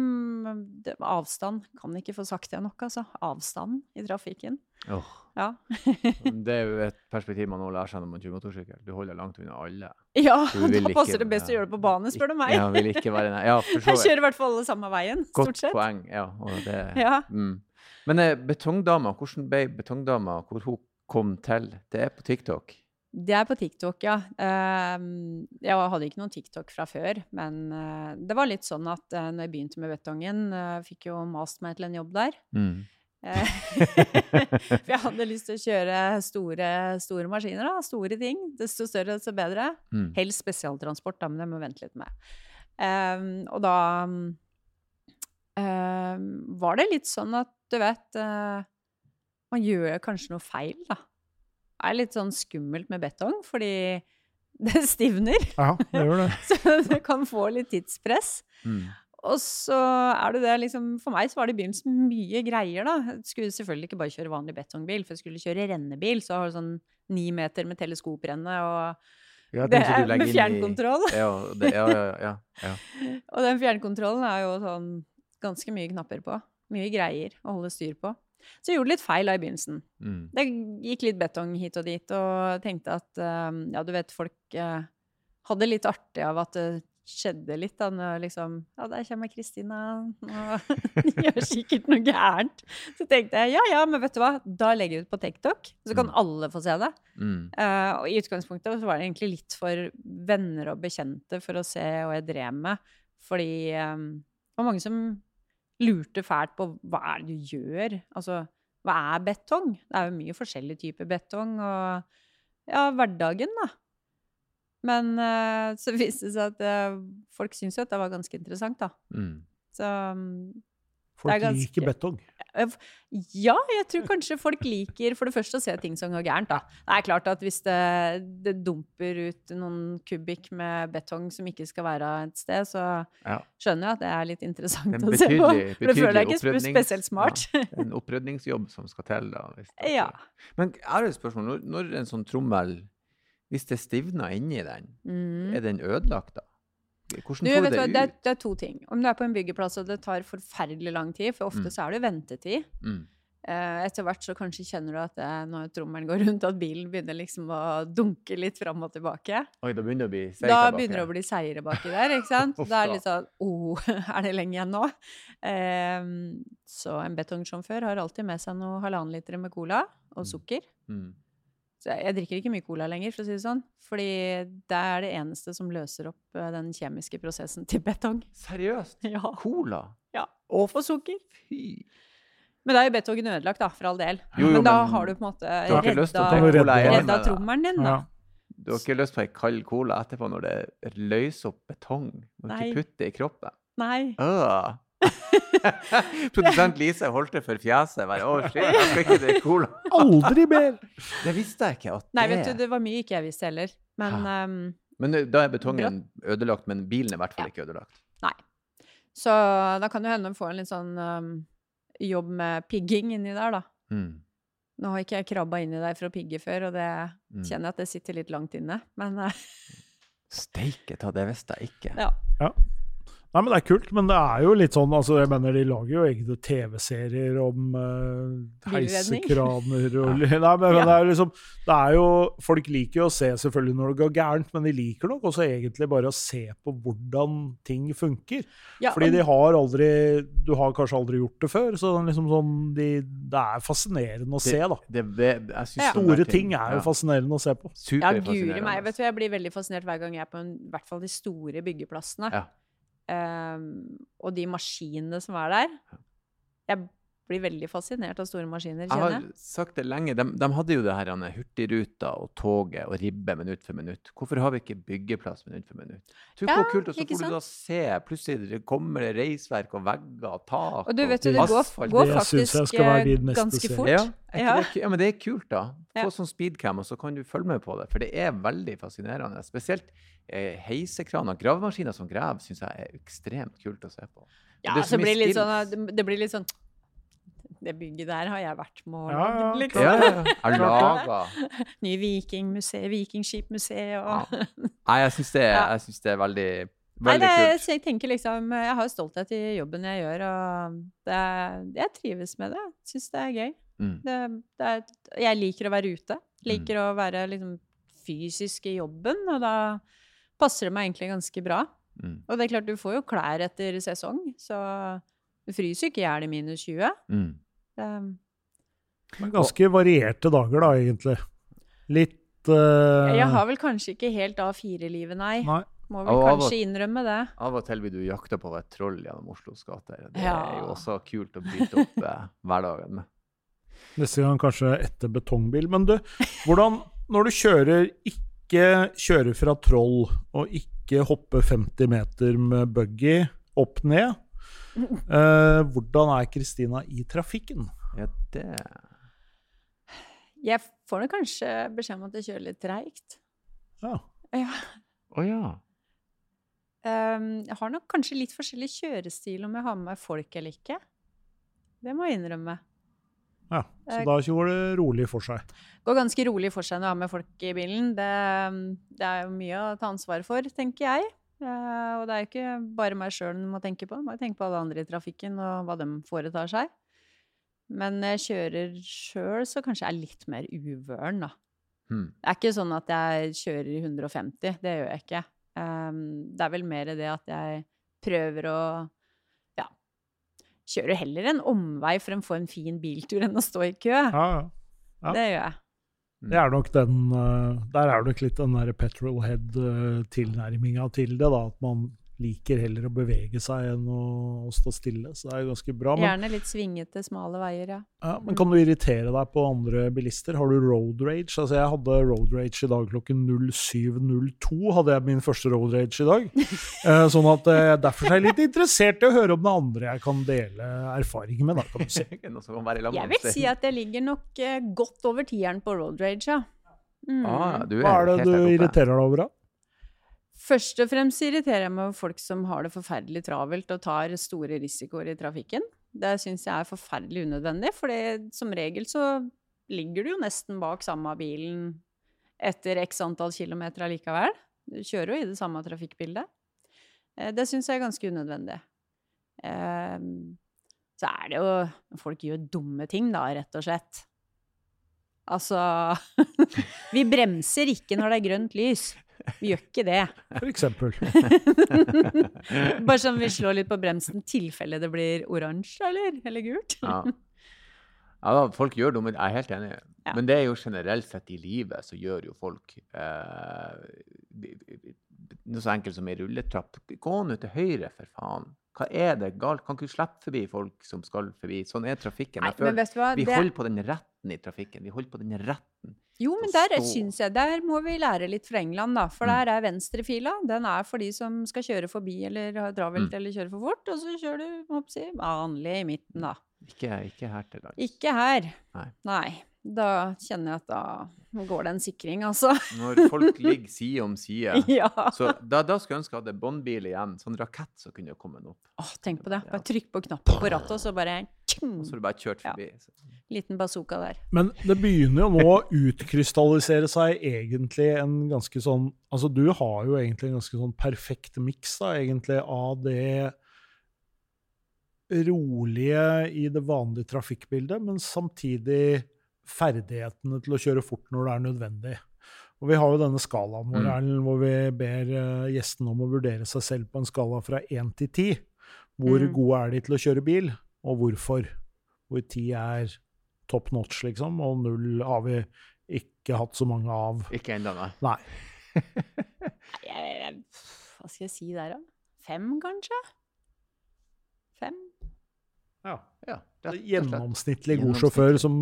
[1.00, 1.64] Avstand.
[1.80, 3.02] Kan ikke få sagt det nok, altså.
[3.24, 4.58] Avstand i trafikken.
[4.88, 5.54] Åh, Ja.
[6.44, 8.78] det er jo et perspektiv man må lærer seg når man kjører motorsykkel.
[8.84, 9.90] Du holder langt unna alle.
[10.14, 12.54] ja, da passer ikke- det best å gjøre det på bane, spør du meg.
[12.54, 13.42] Ja, vil ikke være.
[13.46, 15.72] Ja, Jeg kjører i hvert fall alle samme veien, stort sett.
[15.74, 16.02] poeng.
[16.10, 17.20] Ja, og det, Ja.
[17.30, 17.60] mm.
[18.10, 20.78] Men eh, betongdama, hvordan ble betongdama, hvor hun
[21.10, 21.68] kom til?
[21.92, 22.76] Det er på TikTok.
[23.10, 24.20] Det er på TikTok, ja.
[24.38, 29.02] Ehm, jeg hadde ikke noen TikTok fra før, men eh, det var litt sånn at
[29.18, 30.46] uh, når jeg begynte med betongen,
[30.86, 32.38] fikk jo mast meg til en jobb der.
[32.54, 32.84] Mm.
[33.20, 33.48] Eh,
[34.64, 36.70] For jeg hadde lyst til å kjøre store,
[37.04, 37.84] store maskiner, da.
[37.84, 38.40] Store ting.
[38.58, 39.72] Desto større, desto bedre.
[39.92, 40.10] Mm.
[40.16, 42.30] Helst spesialtransport, da, men det må vente litt med.
[42.80, 43.76] Ehm, og da
[45.58, 46.26] ehm,
[46.60, 48.62] var det litt sånn at du vet eh,
[49.50, 50.94] Man gjør kanskje noe feil, da.
[51.00, 53.98] Det er litt sånn skummelt med betong, fordi
[54.66, 55.40] det stivner.
[55.56, 56.30] Ja, det gjør det.
[56.50, 58.42] Så du kan få litt tidspress.
[58.62, 58.84] Mm.
[59.20, 62.86] Og så er det det liksom For meg så var det i begynnelsen mye greier,
[62.88, 62.94] da.
[63.10, 66.22] Jeg skulle selvfølgelig ikke bare kjøre vanlig betongbil, for jeg skulle kjøre rennebil.
[66.24, 66.70] Så har du sånn
[67.12, 71.04] ni meter med teleskoprenne, og Ja, det er med fjernkontroll.
[71.10, 71.16] i-.
[71.18, 72.74] Ja, det, ja, ja, ja, ja.
[73.34, 74.90] Og den fjernkontrollen er jo sånn
[75.42, 76.40] ganske mye knapper på.
[76.74, 78.12] Mye greier å holde styr på.
[78.62, 79.82] Så jeg gjorde litt feil da i begynnelsen.
[80.00, 80.20] Mm.
[80.32, 80.44] Det
[80.92, 84.86] gikk litt betong hit og dit, og tenkte at eh, ja, du vet, folk eh,
[85.50, 86.68] hadde litt artig av at det
[87.10, 89.78] skjedde litt da når liksom Ja, der kommer Kristina,
[90.22, 90.68] og
[91.24, 92.62] gjør sikkert noe gærent.
[92.96, 95.72] Så tenkte jeg ja ja, men vet du hva, da legger jeg ut på TikTok,
[95.88, 96.14] så kan Mm.
[96.22, 96.90] alle få se det.
[97.20, 97.40] Mm.
[97.58, 99.88] Uh, og i utgangspunktet så var det egentlig litt for
[100.30, 102.78] venner og bekjente for å se hva jeg drev med.
[103.26, 105.00] Fordi um, det var mange som
[105.80, 107.98] lurte fælt på hva er det du gjør?
[108.16, 108.42] Altså,
[108.86, 109.74] hva er betong?
[109.76, 112.02] Det er jo mye forskjellig typer betong, og
[112.70, 113.68] ja, hverdagen, da.
[114.88, 117.00] Men uh, så viste det seg at uh,
[117.36, 118.90] folk syntes jo at det var ganske interessant, da.
[119.12, 119.40] Mm.
[119.76, 120.62] Så mm,
[121.20, 122.18] Folk ganske- liker betong.
[123.36, 126.48] ja, jeg tror kanskje folk liker for det første å se ting som går gærent,
[126.48, 126.58] da.
[126.88, 127.76] Det er klart at hvis det,
[128.46, 132.84] det dumper ut noen kubikk med betong som ikke skal være et sted, så
[133.60, 135.50] skjønner jeg at det er litt interessant Det er å se på.
[135.78, 137.46] For det føler jeg ikke spe- spesielt smart.
[137.54, 139.30] Ja, er en opprydningsjobb som skal til.
[139.30, 139.46] da.
[139.56, 140.08] Hvis det Ja.
[140.56, 141.44] Men jeg har et spørsmål.
[141.50, 142.80] Når, når en sånn trommel,
[143.50, 145.54] hvis det stivner inni den, Mm.
[145.56, 146.40] er den ødelagt da?
[147.10, 148.40] Hvordan Du, får du det, hva, det det, er, ut?
[148.46, 148.80] to ting.
[148.88, 151.72] Om du er på en byggeplass og det tar forferdelig lang tid, for ofte Mm.
[151.74, 152.64] så er det ventetid.
[152.84, 153.00] Mm.
[153.48, 156.90] Eh, etter hvert så kanskje kjenner du at det, når trommelen går rundt, at bilen
[156.92, 159.40] begynner liksom å dunke litt fram og tilbake.
[159.64, 161.62] Oi, da begynner det å bli seigt Da der bak, begynner det å bli seigere
[161.64, 162.56] baki der, ikke sant?
[162.70, 163.80] Da er det litt sånn oh,
[164.16, 164.84] er det lenge igjen nå?
[165.48, 169.82] Ehm, så en betongsjåfør har alltid med seg noe halvannen liter med cola
[170.16, 170.30] og Mm.
[170.36, 170.60] sukker.
[170.90, 171.14] Mm.
[171.80, 173.62] Så jeg, drikker ikke mye cola lenger, for å si det sånn.
[173.88, 174.10] Fordi
[174.68, 178.20] det er det eneste som løser opp eh, den kjemiske prosessen til betong.
[178.46, 178.98] Seriøst?
[179.08, 179.22] Ja.
[179.40, 179.86] Cola?
[180.16, 180.26] Ja.
[180.52, 181.16] Og for sukker.
[181.48, 181.80] fy!
[182.68, 184.20] Men da er jo betongen ødelagt, da, for all del.
[184.36, 186.92] Jo, jo, men da men har du på en måte Du redda, du igjen?
[186.98, 187.94] redda trommelen din, da.
[187.94, 188.00] Ja.
[188.60, 192.10] Du har ikke lyst på ei kald cola etterpå når det løser opp betong?
[192.12, 192.66] Du må Nei.
[192.66, 193.56] ikke putter det i kroppen.
[193.80, 194.00] Nei.
[194.20, 194.76] Øh.
[196.34, 198.04] Produsent Lise holdt det for fjeset.
[198.08, 199.68] Bare, å, shit, jeg skal ikke drikke cola.
[200.00, 200.76] Aldri mer!
[201.24, 201.96] Det visste jeg ikke.
[202.00, 203.74] at Nei, det vet du, det var mye ikke jeg visste heller.
[204.00, 204.56] Men um,
[205.00, 207.52] Men eh, da er betongen ødelagt, men bilen er i hvert fall Ja.
[207.54, 208.00] ikke ødelagt.
[208.24, 208.34] Nei.
[209.16, 209.32] Så
[209.82, 211.30] da kan det hende de får en litt sånn um,
[212.00, 213.62] jobb med pigging inni der, da.
[213.92, 214.10] Mm.
[214.80, 216.90] Nå har ikke jeg krabba inni der for å pigge før, og det
[217.30, 217.44] Mm.
[217.46, 218.80] kjenner jeg at det sitter litt langt inne.
[218.98, 219.42] Men uh,
[220.34, 221.92] Steike ta, det visste jeg ikke.
[222.02, 222.08] ja.
[223.30, 225.62] Nei, men Det er kult, men det er jo litt sånn altså jeg mener De
[225.68, 231.30] lager jo egne TV-serier om uh, heisekraner og Nei, men, men det er liksom
[231.68, 232.06] Det er jo
[232.42, 235.46] Folk liker jo å se selvfølgelig når det går gærent, men de liker nok også
[235.46, 238.42] egentlig bare å se på hvordan ting funker.
[238.82, 239.90] ja Fordi de har aldri
[240.46, 242.88] Du har kanskje aldri gjort det før, så det er liksom sånn de,
[243.30, 244.78] Det er fascinerende å se, da.
[244.88, 245.92] Det, det, jeg synes Ja.
[245.94, 247.70] Store ting er jo ja, fascinerende å se på.
[247.98, 248.82] Ja, guri meg.
[248.86, 251.00] Vet du, jeg blir veldig fascinert hver gang jeg er på en, i hvert fall
[251.02, 252.30] de store byggeplassene.
[252.34, 252.44] Ja.
[253.10, 255.76] Ehm, og de maskinene som er der.
[256.70, 256.78] Jeg
[257.30, 260.14] blir veldig fascinert av store maskiner, Jeg kjenner har sagt det lenge.
[260.18, 264.10] De, de hadde jo det her Anne, Hurtigruta og toget og ribbe minutt for minutt.
[264.18, 266.14] Hvorfor har vi ikke byggeplass minutt for minutt?
[266.38, 269.84] Tror Ja, hvor kult, og så får du da se plutselig kommer det reisverk og
[269.86, 271.90] vegger og tak Og du vet du, det går, asfalt.
[271.94, 273.88] går jeg faktisk eh, ganske fort.
[273.94, 274.52] Ja, Ja.
[274.62, 275.62] Det, ja, men det er kult, da.
[275.96, 276.10] Få Ja.
[276.14, 277.88] sånn speedcam, og så kan du følge med på det.
[277.90, 279.42] For det er veldig fascinerende.
[279.42, 279.88] Spesielt
[280.28, 281.34] eh, heisekraner.
[281.40, 284.22] Gravemaskiner som graver, syns jeg er ekstremt kult å se på.
[284.62, 286.46] Ja, det så så blir litt sånn det- Det blir litt sånn
[287.60, 289.82] Det bygget der har jeg vært med og Ja, ja, liksom.
[289.84, 290.34] Ja, ja, ja.
[290.40, 291.18] Klart laga
[291.84, 294.32] Ny Vikingmuseet, Vikingskipmuseet og
[294.88, 295.64] Nei, jeg syns det, Ja.
[295.78, 296.46] synes det er veldig,
[297.00, 297.68] Nei, det, er- kult.
[297.68, 302.34] jeg tenker liksom Jeg har stolthet i jobben jeg gjør, og det, er- jeg trives
[302.40, 302.64] med det.
[302.88, 303.52] Syns det er gøy.
[303.80, 303.94] Mm.
[304.04, 304.16] Det,
[304.60, 304.82] det er,
[305.28, 306.16] jeg liker å være ute.
[306.48, 307.54] Liker å være liksom
[308.04, 309.54] fysisk i jobben, og da
[310.40, 311.62] passer det meg egentlig ganske bra.
[312.00, 312.18] Mm.
[312.28, 314.56] Og det er klart, du får jo klær etter sesong, så
[315.48, 316.92] du fryser jo ikke i hjel i minus 20.
[317.12, 317.30] Mm.
[317.80, 321.16] Det, Men ganske varierte dager, da, egentlig.
[321.90, 325.40] Litt uh, jeg har vel kanskje ikke helt A4-livet, nei.
[325.48, 325.62] Nei.
[325.90, 327.16] Må vel og- kanskje innrømme det.
[327.42, 330.04] Av og til blir du jakta på av et troll gjennom Oslos gater.
[330.14, 330.36] Det Ja.
[330.52, 333.04] er jo også kult å bryte opp eh, hverdagen med.
[333.98, 335.66] Neste gang kanskje etter betongbil.
[335.68, 335.96] Men du,
[336.46, 336.78] hvordan
[337.10, 343.24] Når du kjører ikke kjører fra Troll, og ikke hopper 50 meter med buggy
[343.58, 344.14] opp ned,
[344.76, 347.66] eh, hvordan er Kristina i trafikken?
[347.98, 348.44] Ja, det
[350.40, 353.18] Jeg får nok kanskje beskjed om at jeg kjører litt treigt.
[353.84, 353.98] Ja.
[354.32, 354.54] Ja.
[355.18, 355.50] Å ja.
[356.80, 360.54] Um, jeg har nok kanskje litt forskjellig kjørestil om jeg har med meg folk eller
[360.54, 360.78] ikke.
[361.84, 362.56] Det må jeg innrømme.
[363.50, 363.62] ja.
[363.90, 365.40] Så Eh, da går det rolig for seg.
[365.84, 367.90] Går ganske rolig for seg når jeg har med folk i bilen.
[367.98, 368.10] Det,
[368.96, 371.08] det er jo mye å ta ansvar for, tenker jeg.
[371.40, 373.98] Eh, og det er jo ikke bare meg sjøl en må tenke på.
[374.00, 376.72] Man må tenke på alle andre i trafikken og hva de foretar seg.
[377.70, 381.30] Men når jeg kjører sjøl, så kanskje jeg er litt mer uvøren, da.
[381.90, 382.08] Hmm.
[382.18, 385.22] Det er ikke sånn at jeg kjører i 150, det gjør jeg ikke.
[385.58, 386.00] Ehm,
[386.38, 387.64] det er vel mer det at jeg
[388.04, 388.60] prøver å
[389.58, 389.66] ja,
[390.70, 393.94] kjører heller en omvei for å få en fin biltur enn å stå i kø.
[393.94, 394.46] Ja, ja.
[395.00, 395.12] Ja.
[395.16, 395.54] Det gjør jeg.
[396.20, 401.30] Det er nok den eh, Der er det nok litt den der petrolhead-tilnærminga til det,
[401.32, 401.46] da.
[401.48, 404.00] At man liker heller å bevege seg enn å,
[404.48, 405.14] å stå stille.
[405.16, 405.94] Så det er jo ganske bra.
[405.96, 407.78] Men, Gjerne litt svingete, smale veier, ja.
[408.04, 410.36] ja, men kan du irritere deg på andre bilister?
[410.38, 411.32] Har du road rage?
[411.32, 414.60] Altså, jeg hadde road rage i dag klokken 07.02.
[414.76, 416.30] Hadde jeg min første road rage i dag.
[416.80, 419.88] Eh, sånn at eh, Derfor er jeg litt interessert i å høre om det andre
[419.90, 421.58] jeg kan dele erfaringer med.
[421.60, 422.04] Da, kan du si.
[423.00, 426.40] Jeg vil si at jeg ligger nok eh, godt over tieren på road rage, ja.
[427.08, 427.24] Mm.
[427.26, 429.22] ah, du er Hva er det helt du irriterer deg over?
[429.24, 429.28] da?
[430.50, 434.14] Først og fremst irriterer jeg meg over folk som har det forferdelig travelt og tar
[434.18, 435.62] store risikoer i trafikken.
[435.90, 437.92] Det syns jeg er forferdelig unødvendig, for
[438.34, 439.04] som regel så
[439.70, 441.68] ligger du jo nesten bak samme bilen
[442.40, 444.34] etter x antall kilometer allikevel.
[444.70, 446.26] Du kjører jo i det samme trafikkbildet.
[447.18, 448.60] Eh, Det syns jeg er ganske unødvendig.
[449.44, 449.98] Eh,
[451.00, 454.04] Så er det jo Folk gjør dumme ting, da, rett og slett.
[455.30, 455.60] Altså
[456.94, 458.90] Vi bremser ikke når det er grønt lys.
[459.40, 460.02] Vi gjør ikke det.
[460.36, 460.94] For eksempel.
[462.88, 466.20] Bare sånn vi slår litt på bremsen tilfelle det blir oransje, eller?
[466.28, 466.76] Eller gult.
[466.82, 467.00] Ja.
[468.26, 469.72] ja folk gjør dumme Jeg er helt enig.
[470.06, 470.14] Ja.
[470.16, 473.74] Men det er jo generelt sett i livet så gjør jo folk eh,
[475.50, 476.80] Noe så enkelt som ei rulletrapp.
[477.02, 478.48] Gå nå til høyre, for faen.
[478.80, 479.64] Hva er det galt?
[479.66, 481.60] Kan ikke du slippe forbi folk som skal forbi?
[481.68, 482.46] Sånn er trafikken.
[482.46, 483.10] Nei, men vet du hva?
[483.18, 484.86] vi holder på den retten i trafikken.
[484.86, 485.96] Vi holder på den retten.
[486.20, 489.06] Jo, men der syns jeg Der må vi lære litt fra England, da.
[489.08, 489.32] For Mm.
[489.32, 490.32] der er venstrefila.
[490.46, 493.14] Den er for de som skal kjøre forbi eller ha travelt Mm.
[493.16, 493.88] eller kjøre for fort.
[493.88, 496.34] Og så kjører du må jeg si, vanlig i midten, da.
[496.68, 497.78] Ikke, ikke her til dags.
[497.78, 498.52] Ikke her.
[498.74, 498.88] Nei.
[499.04, 499.42] Nei.
[499.60, 502.54] Da kjenner jeg at da går det en sikring, altså.
[502.80, 504.62] Når folk ligger side om side.
[504.80, 504.88] ja.
[505.14, 507.14] Så da, da skulle jeg ønske jeg hadde båndbil igjen.
[507.20, 508.58] Sånn rakett som kunne kommet opp.
[508.82, 509.42] Åh, tenk på det.
[509.50, 511.20] Bare trykk på knappen på rattet, og så bare
[511.60, 512.70] Og så har du bare kjørt forbi.
[512.72, 513.06] Ja.
[513.30, 514.18] Liten bazooka der.
[514.34, 519.86] Men det begynner jo nå å utkrystallisere seg egentlig en ganske sånn Altså, du har
[519.86, 523.30] jo egentlig en ganske sånn perfekt miks, da, egentlig, av det
[525.26, 529.02] rolige i det vanlige trafikkbildet, men samtidig
[529.50, 531.96] ferdighetene til å kjøre fort når det er nødvendig.
[532.60, 533.90] Og Vi har jo denne skalaen vår Mm.
[533.94, 537.60] Erlend, hvor vi ber eh, gjestene om å vurdere seg selv på en skala fra
[537.70, 538.38] 1 til 10.
[539.00, 539.32] Hvor Mm.
[539.32, 540.50] gode er de til å kjøre bil,
[540.84, 541.48] og hvorfor?
[542.10, 542.96] Hvor 10 er
[543.48, 545.38] top notch, liksom, og null har vi
[545.88, 547.24] ikke hatt så mange av.
[547.32, 547.90] Ikke ennå, nei.
[548.02, 548.18] Nei.
[551.00, 551.80] Hva skal jeg si der, da?
[552.26, 552.98] Fem, kanskje?
[554.60, 554.76] Fem?
[555.86, 555.96] Ja.
[556.28, 556.82] Ja, slett.
[556.84, 558.56] Gjennomsnittlig god sjåfør som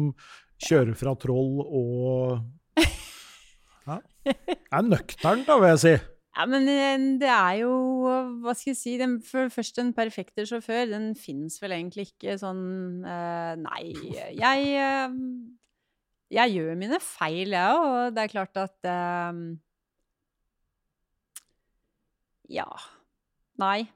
[0.62, 2.38] kjører fra Troll og
[3.88, 3.98] ja.
[4.28, 5.96] Det er nøkternt, da, vil jeg si.
[6.38, 7.72] Ja, men eh, det er jo
[8.44, 8.92] Hva skal jeg si?
[9.00, 13.90] Den, for først, den perfekte sjåfør, den fins vel egentlig ikke sånn uh, Nei,
[14.38, 15.16] jeg uh,
[16.30, 19.42] Jeg gjør mine feil, jeg òg, og det er klart at uh,
[22.48, 22.68] Ja.
[23.58, 23.88] Nei.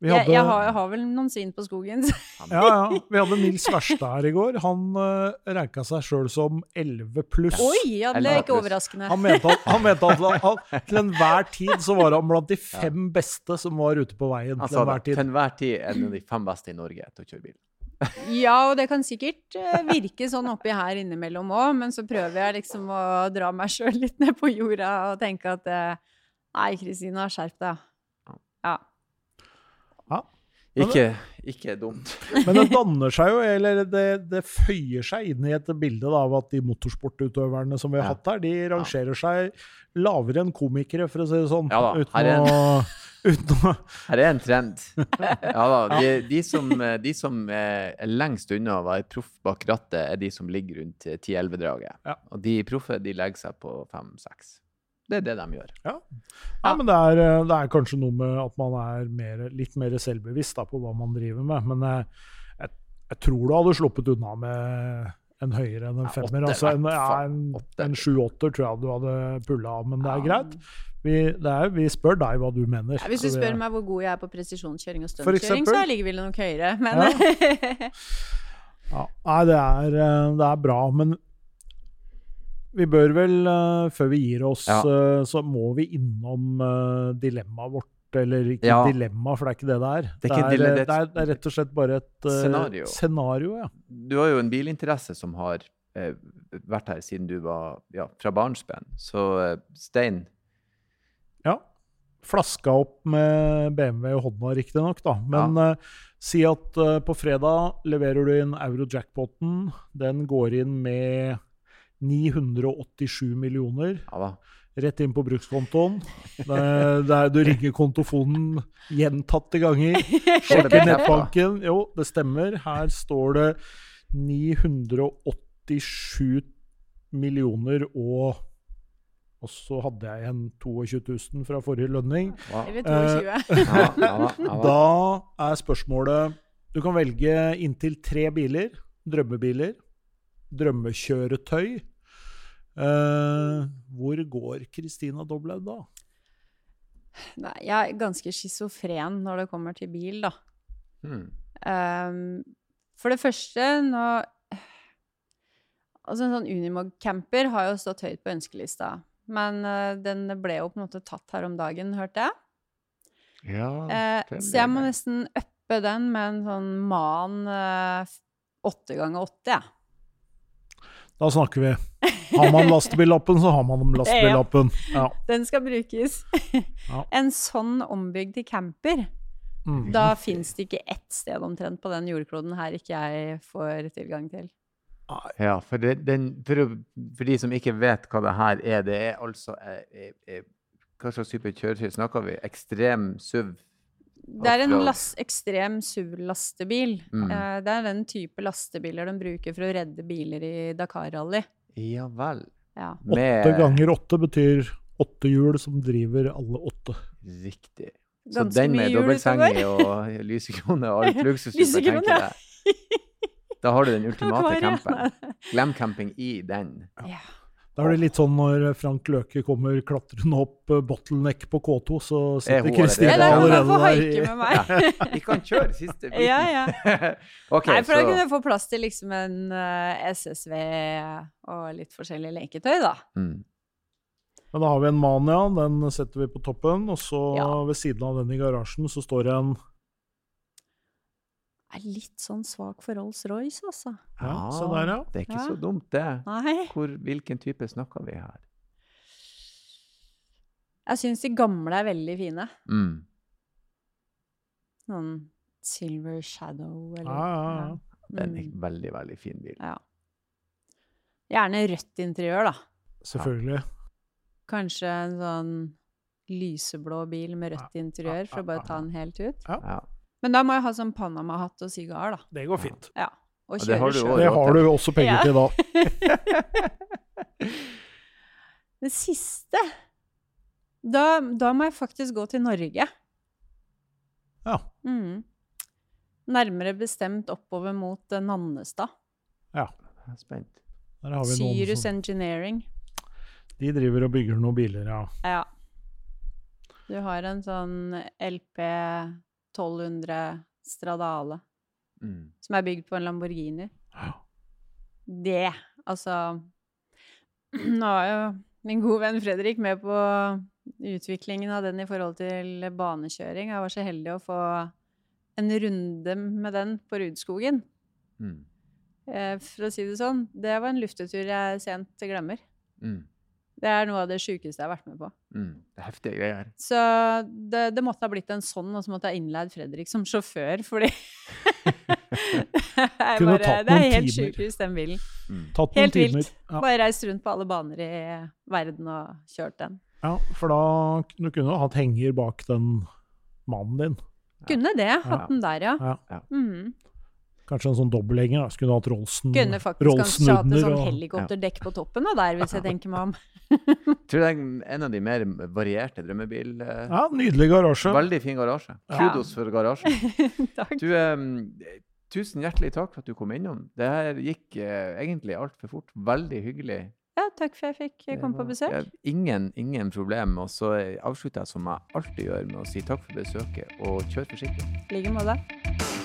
[0.00, 2.06] Vi Jeg, hadde, jeg, har, jeg har vel noen svin på skogen.
[2.48, 4.56] ja, ja, vi hadde Nils Verstad her i går.
[4.64, 7.58] Han uh, ranka seg sjøl som 11 pluss.
[7.60, 7.98] Oi!
[8.00, 9.10] Ja, det er ikke overraskende.
[9.12, 12.56] Han mente at, han mente at han, til enhver tid så var han blant de
[12.56, 14.56] fem beste som var ute på veien.
[14.56, 15.18] Altså, til enhver tid.
[15.18, 17.58] Til enhver tid er en av de fem beste i Norge til å kjøre bil.
[18.32, 22.38] Ja, og det kan sikkert eh, virke sånn oppi her innimellom òg, men så prøver
[22.46, 23.02] jeg liksom å
[23.34, 26.00] dra meg sjøl litt ned på jorda og tenke at eh,
[26.50, 27.82] Nei, Kristina, skjerp deg.
[30.78, 31.04] Ikke,
[31.50, 32.12] ikke dumt.
[32.46, 36.20] Men det danner seg jo, eller det, det føyer seg inn i et bilde da,
[36.28, 38.14] av at de motorsportutøverne som vi har Ja.
[38.14, 39.50] hatt her, de rangerer seg
[39.98, 41.72] lavere enn komikere, for å si det sånn.
[41.74, 42.60] Ja da, uten, her er å,
[43.32, 43.74] uten å
[44.06, 44.84] Her er en trend.
[45.42, 46.70] Ja da, de, de, som,
[47.02, 51.08] de som er lengst unna å være proff bak rattet, er de som ligger rundt
[51.16, 51.98] 10-11-draget.
[52.06, 52.14] Ja.
[52.30, 54.59] Og de proffe de legger seg på 5-6.
[55.10, 55.70] Det er det de gjør.
[55.90, 59.74] Ja, men det er, eh, det er kanskje noe med at man er mer, litt
[59.80, 61.66] mer selvbevisst da, på hva man driver med.
[61.72, 62.04] Men jeg,
[62.60, 62.70] jeg,
[63.10, 66.44] jeg tror du hadde sluppet unna med en høyere enn en Ja, femmer.
[66.44, 67.84] åtte, Altså en, ja, en, Åtte.
[67.88, 69.14] en sju-åtter tror jeg du hadde
[69.48, 70.24] pulla av, men det er Ja.
[70.28, 70.56] greit.
[71.02, 72.98] Vi, det er, vi spør deg hva du mener.
[73.00, 76.04] Ja, hvis du spør meg hvor god jeg er på presisjonskjøring og stuntkjøring, så ligger
[76.10, 76.74] vi nok høyere.
[76.76, 77.00] Men
[78.90, 81.14] Ja, nei, det er, eh, det er bra, men
[82.76, 84.80] vi bør vel, uh, før vi gir oss, Ja.
[84.84, 87.88] uh, så må vi innom uh, dilemmaet vårt.
[88.18, 88.80] Eller ikke Ja.
[88.90, 90.02] dilemma, for det er ikke det det er.
[90.20, 92.86] Det er det, er, det er det er rett og slett bare et Scenario.
[92.90, 93.68] scenario ja.
[93.86, 95.62] Du har jo en bilinteresse som har
[95.94, 98.82] vært her siden du var ja, fra barnsben.
[98.98, 99.22] Så
[99.78, 100.24] Stein,
[101.46, 101.54] ja.
[102.26, 105.14] Flaska opp med BMW i hånda, riktignok, da.
[105.30, 105.76] Men
[106.18, 106.74] si at
[107.06, 109.70] på fredag leverer du inn euro-jackpoten.
[109.94, 111.38] Den går inn med
[112.00, 114.00] 987 millioner.
[114.12, 114.32] ja da.
[114.80, 115.96] Rett inn på brukskontoen.
[116.46, 118.60] Der, det er, du ringer kontofonen
[118.94, 119.98] gjentatte ganger.
[120.46, 121.58] Sjekker nettbanken.
[121.66, 122.54] Jo, det stemmer.
[122.64, 123.48] Her står det
[124.14, 126.42] 987
[127.12, 128.36] millioner og
[129.42, 131.00] Og så hadde jeg igjen 22
[131.40, 132.34] 000 fra forrige lønning.
[132.52, 132.66] Wow.
[132.68, 133.24] Eller Eh, 22.
[133.24, 134.54] Ja, ja, da, da.
[134.66, 134.80] Da
[135.50, 136.32] er spørsmålet
[136.74, 138.68] Du kan velge inntil tre biler.
[139.08, 139.72] Drømmebiler.
[140.52, 141.80] Drømmekjøretøy.
[142.78, 143.66] Eh,
[143.98, 145.80] hvor går Kristina Doblaug da?
[147.42, 150.30] Nei, jeg er ganske schizofren når det kommer til bil, da.
[151.02, 151.26] Mm.
[151.66, 152.20] Um,
[153.00, 154.04] for det første, nå
[156.10, 158.88] Altså, en sånn Unimog-camper har jo stått høyt på ønskelista.
[159.30, 162.34] Men uh, den ble jo på en måte tatt her om dagen, hørte jeg.
[163.54, 169.60] Ja, uh, så jeg må nesten uppe den med en sånn Man åtte ganger åtte,
[169.60, 170.82] jeg.
[171.20, 171.76] Da snakker vi.
[172.30, 174.70] Har man lastebillappen, så har man lastebillappen.
[174.94, 175.08] Ja.
[175.28, 176.22] Den skal brukes.
[176.88, 177.04] Ja.
[177.20, 179.06] En sånn ombygd til camper,
[179.66, 179.90] Mm.
[179.92, 184.30] da fins det ikke ett sted omtrent på den jordkloden her ikke jeg får tilgang
[184.32, 184.46] til.
[185.36, 186.62] Ja, for, det, den, for,
[187.18, 190.46] for de som ikke vet hva det her er, det er altså er, er, eh,
[191.00, 192.38] Hva slags type kjøretøy snakker vi?
[192.46, 193.52] Ekstrem SUV?
[194.30, 194.86] Det er en Offroad.
[194.86, 196.96] las ekstrem SUV-lastebil.
[197.12, 197.30] Mm.
[197.30, 201.40] Eh, det er den type lastebiler de bruker for å redde biler i Dakar-rally.
[201.78, 202.44] Ja vel.
[202.78, 202.94] Ja.
[203.04, 206.96] Åtte ganger åtte betyr åtte hjul som driver alle åtte.
[207.44, 207.90] Riktig.
[208.30, 212.76] Så Ganske den med dobbeltseng og lysekrone og alt luksus du tenke deg.
[213.60, 215.12] Da har du den ultimate campen.
[215.50, 216.88] Glam camping i den.
[217.04, 217.20] Ja.
[217.78, 221.98] Da er det litt sånn når Frank Løke kommer klatrende opp eh, bottleneck på K2,
[222.02, 224.26] så Er sitter Kristine Ja, allerede der.
[224.26, 225.12] med meg.
[225.14, 226.24] Vi kan kjøre siste biten.
[226.26, 226.64] Ja, ja.
[227.56, 230.56] okay, Nei, for da kunne jeg få plass til liksom en eh, SSV
[231.54, 232.96] og litt forskjellig leketøy, da.
[233.16, 233.38] mm.
[234.50, 236.88] Men da har vi en Mania, den setter vi på toppen.
[236.90, 237.46] Og så Ja.
[237.68, 239.52] ved siden av den i garasjen så står det en
[241.74, 243.92] er litt sånn svak for Rolls-Royce, altså.
[244.20, 245.04] Ja, så der, ja.
[245.12, 245.46] Det er ikke Ja.
[245.48, 246.06] så dumt, det.
[246.26, 246.66] Nei.
[246.72, 248.40] Hvor, hvilken type snakker vi her?
[250.90, 252.48] Jeg syns de gamle er veldig fine.
[252.68, 253.04] Mm.
[254.90, 255.10] Noen
[255.62, 257.76] Silver Shadow eller Ja, ja, ja.
[258.10, 258.60] Det er en Mm.
[258.60, 259.56] veldig, veldig fin bil.
[259.60, 259.76] ja.
[261.30, 262.54] Gjerne rødt interiør, da.
[263.04, 263.62] Selvfølgelig.
[264.48, 265.74] Kanskje en sånn
[266.28, 269.36] lyseblå bil med rødt interiør, for å bare ta den helt ut.
[269.48, 269.78] Ja.
[270.22, 272.20] Men da må jeg ha sånn Panama-hatt og sigar, da.
[272.36, 272.90] Det går fint.
[272.98, 273.08] Ja.
[273.50, 274.10] Og det kjøre du sjøl.
[274.10, 274.18] også.
[274.20, 275.22] Det har du også penger Ja.
[275.24, 275.46] til da.
[278.80, 279.60] Det siste
[280.80, 282.86] da, da må jeg faktisk gå til Norge.
[284.48, 284.54] Ja.
[284.88, 285.18] Mm.
[286.32, 288.88] Nærmere bestemt oppover mot Nannestad.
[289.52, 289.76] Nannestad.
[290.06, 290.62] Jeg er spent.
[291.04, 292.62] Der har vi noen Syrus som Engineering.
[293.60, 295.02] De driver og bygger noen biler, ja.
[295.28, 295.42] Ja.
[296.88, 297.76] Du har en sånn
[298.24, 298.64] LP
[299.56, 301.40] 1200 Stradale
[302.00, 302.30] Mm.
[302.40, 303.66] som er bygd på en Lamborghini.
[303.92, 304.12] Ja.
[305.04, 305.50] Det,
[305.84, 306.14] altså
[307.80, 308.20] Nå var jo
[308.64, 309.96] min gode venn Fredrik med på
[310.80, 313.50] utviklingen av den i forhold til banekjøring.
[313.52, 314.38] Jeg var så heldig å få
[315.40, 317.60] en runde med den på Rudskogen.
[318.20, 318.38] Mm.
[319.10, 322.40] Eh, For å si det sånn, det var en luftetur jeg sent glemmer.
[322.80, 323.02] Mm.
[323.60, 325.08] Det er noe av det sjukeste jeg har vært med på.
[325.36, 326.46] Mm, det er heftige greier.
[326.60, 326.78] Så
[327.52, 330.06] det, det måtte ha blitt en sånn, og så måtte jeg ha innleid Fredrik som
[330.08, 330.88] sjåfør, fordi
[333.20, 333.38] bare,
[333.68, 335.00] det er helt sjukehus, den bilen.
[335.28, 335.44] Mm.
[335.56, 336.16] Tatt noen Helt timer.
[336.22, 336.32] vilt.
[336.50, 336.62] Ja.
[336.64, 337.92] Bare reist rundt på alle baner i
[338.50, 339.78] verden og kjørt den.
[340.02, 340.60] ja, for da
[341.18, 342.70] du kunne du hatt henger bak den
[343.50, 343.98] mannen din.
[344.48, 344.88] Kunne det.
[344.88, 345.00] Ja.
[345.04, 345.74] Hatt den der, ja.
[346.08, 346.22] Ja.
[346.32, 346.72] Mhm.
[347.50, 348.46] Kanskje en sånn dobbelthenger.
[348.54, 352.54] Skulle hatt Rolsen Kunne faktisk kanskje hatt et sånn helikopterdekk på toppen og der, hvis
[352.54, 353.14] jeg tenker meg om.
[354.10, 354.40] Tror det er
[354.76, 356.52] en av de mer varierte drømmebil...
[356.62, 357.92] eh, Ja, nydelig garasje.
[357.96, 358.76] Veldig fin garasje.
[358.86, 359.00] Ja.
[359.10, 359.98] Kudos for garasjen.
[360.58, 360.76] Takk.
[360.78, 361.26] Du, um,
[362.14, 363.66] tusen hjertelig takk for at du kom innom.
[363.78, 365.90] Det her gikk uh, egentlig altfor fort.
[365.94, 366.80] Veldig hyggelig.
[367.18, 368.72] Ja, takk for jeg fikk komme på besøk.
[368.72, 368.80] ja,
[369.10, 370.38] ingen, ingen problem.
[370.40, 370.70] Og så
[371.04, 374.70] avslutter jeg som jeg alltid gjør, med å si takk for besøket, og kjør forsiktig.
[374.88, 375.99] I like måte.